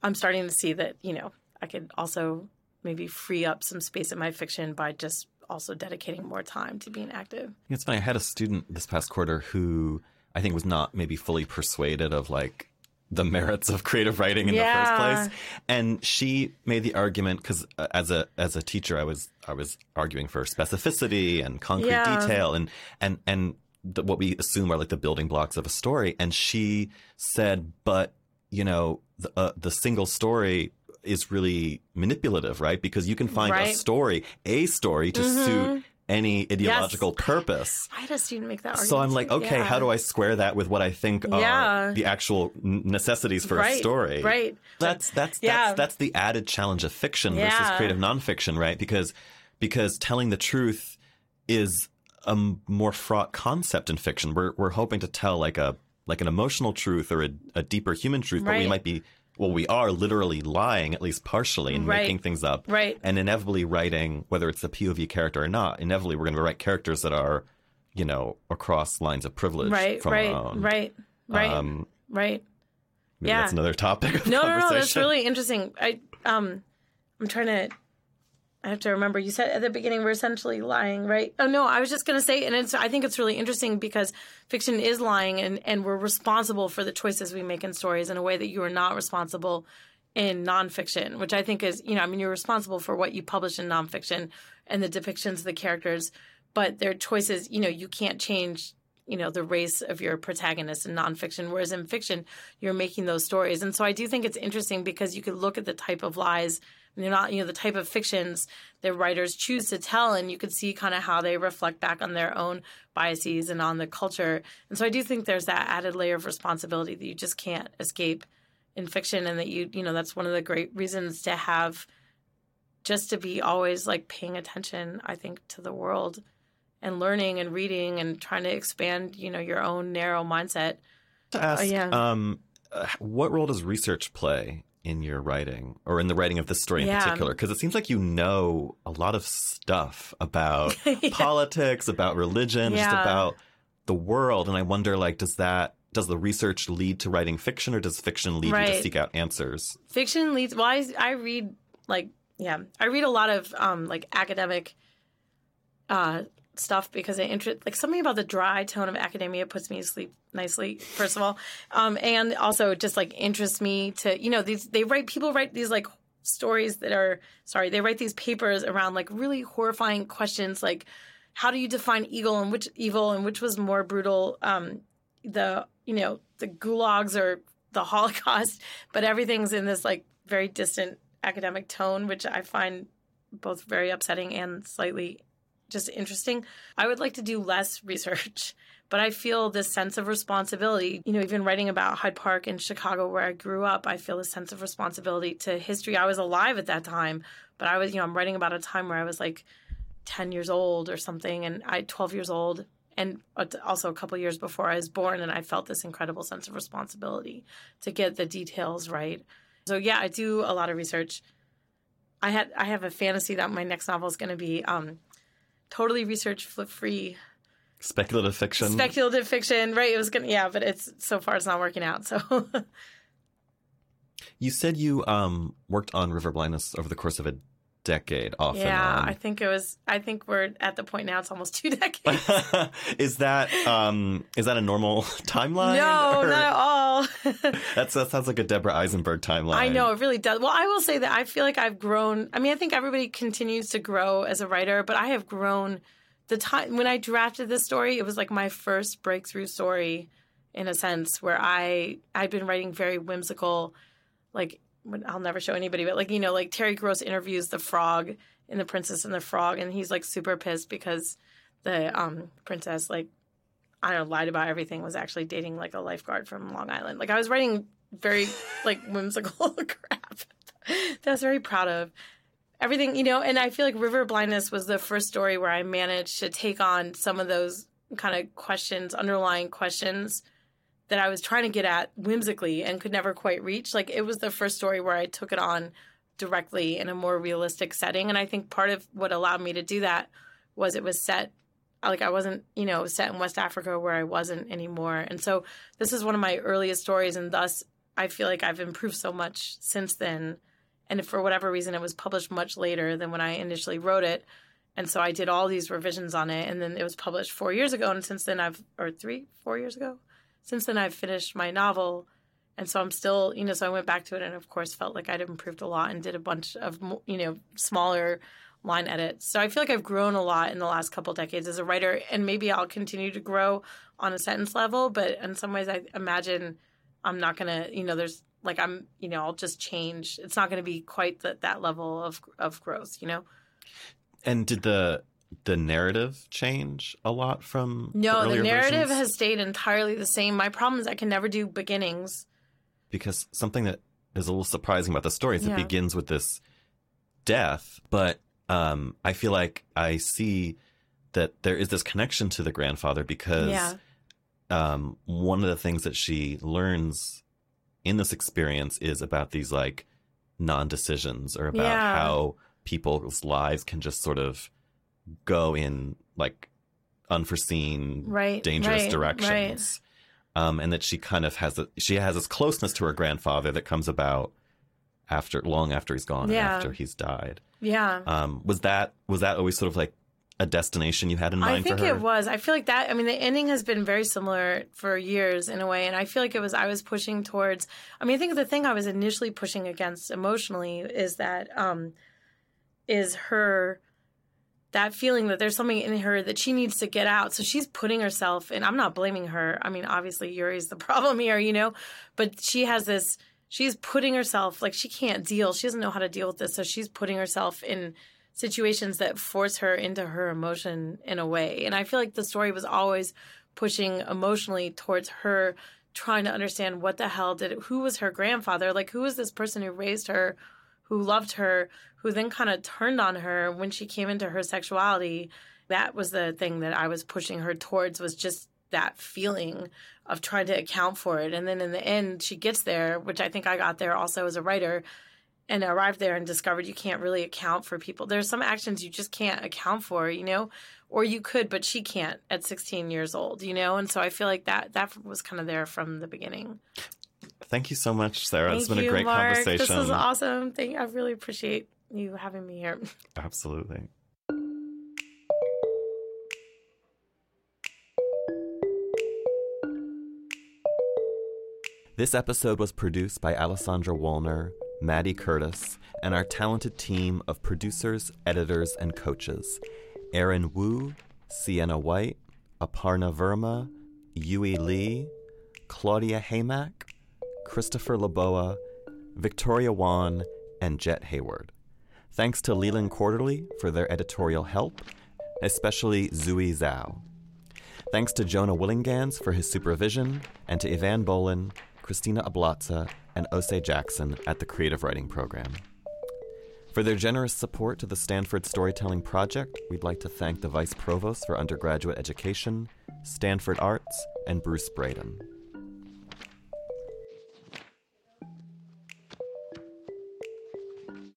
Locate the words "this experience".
357.96-358.78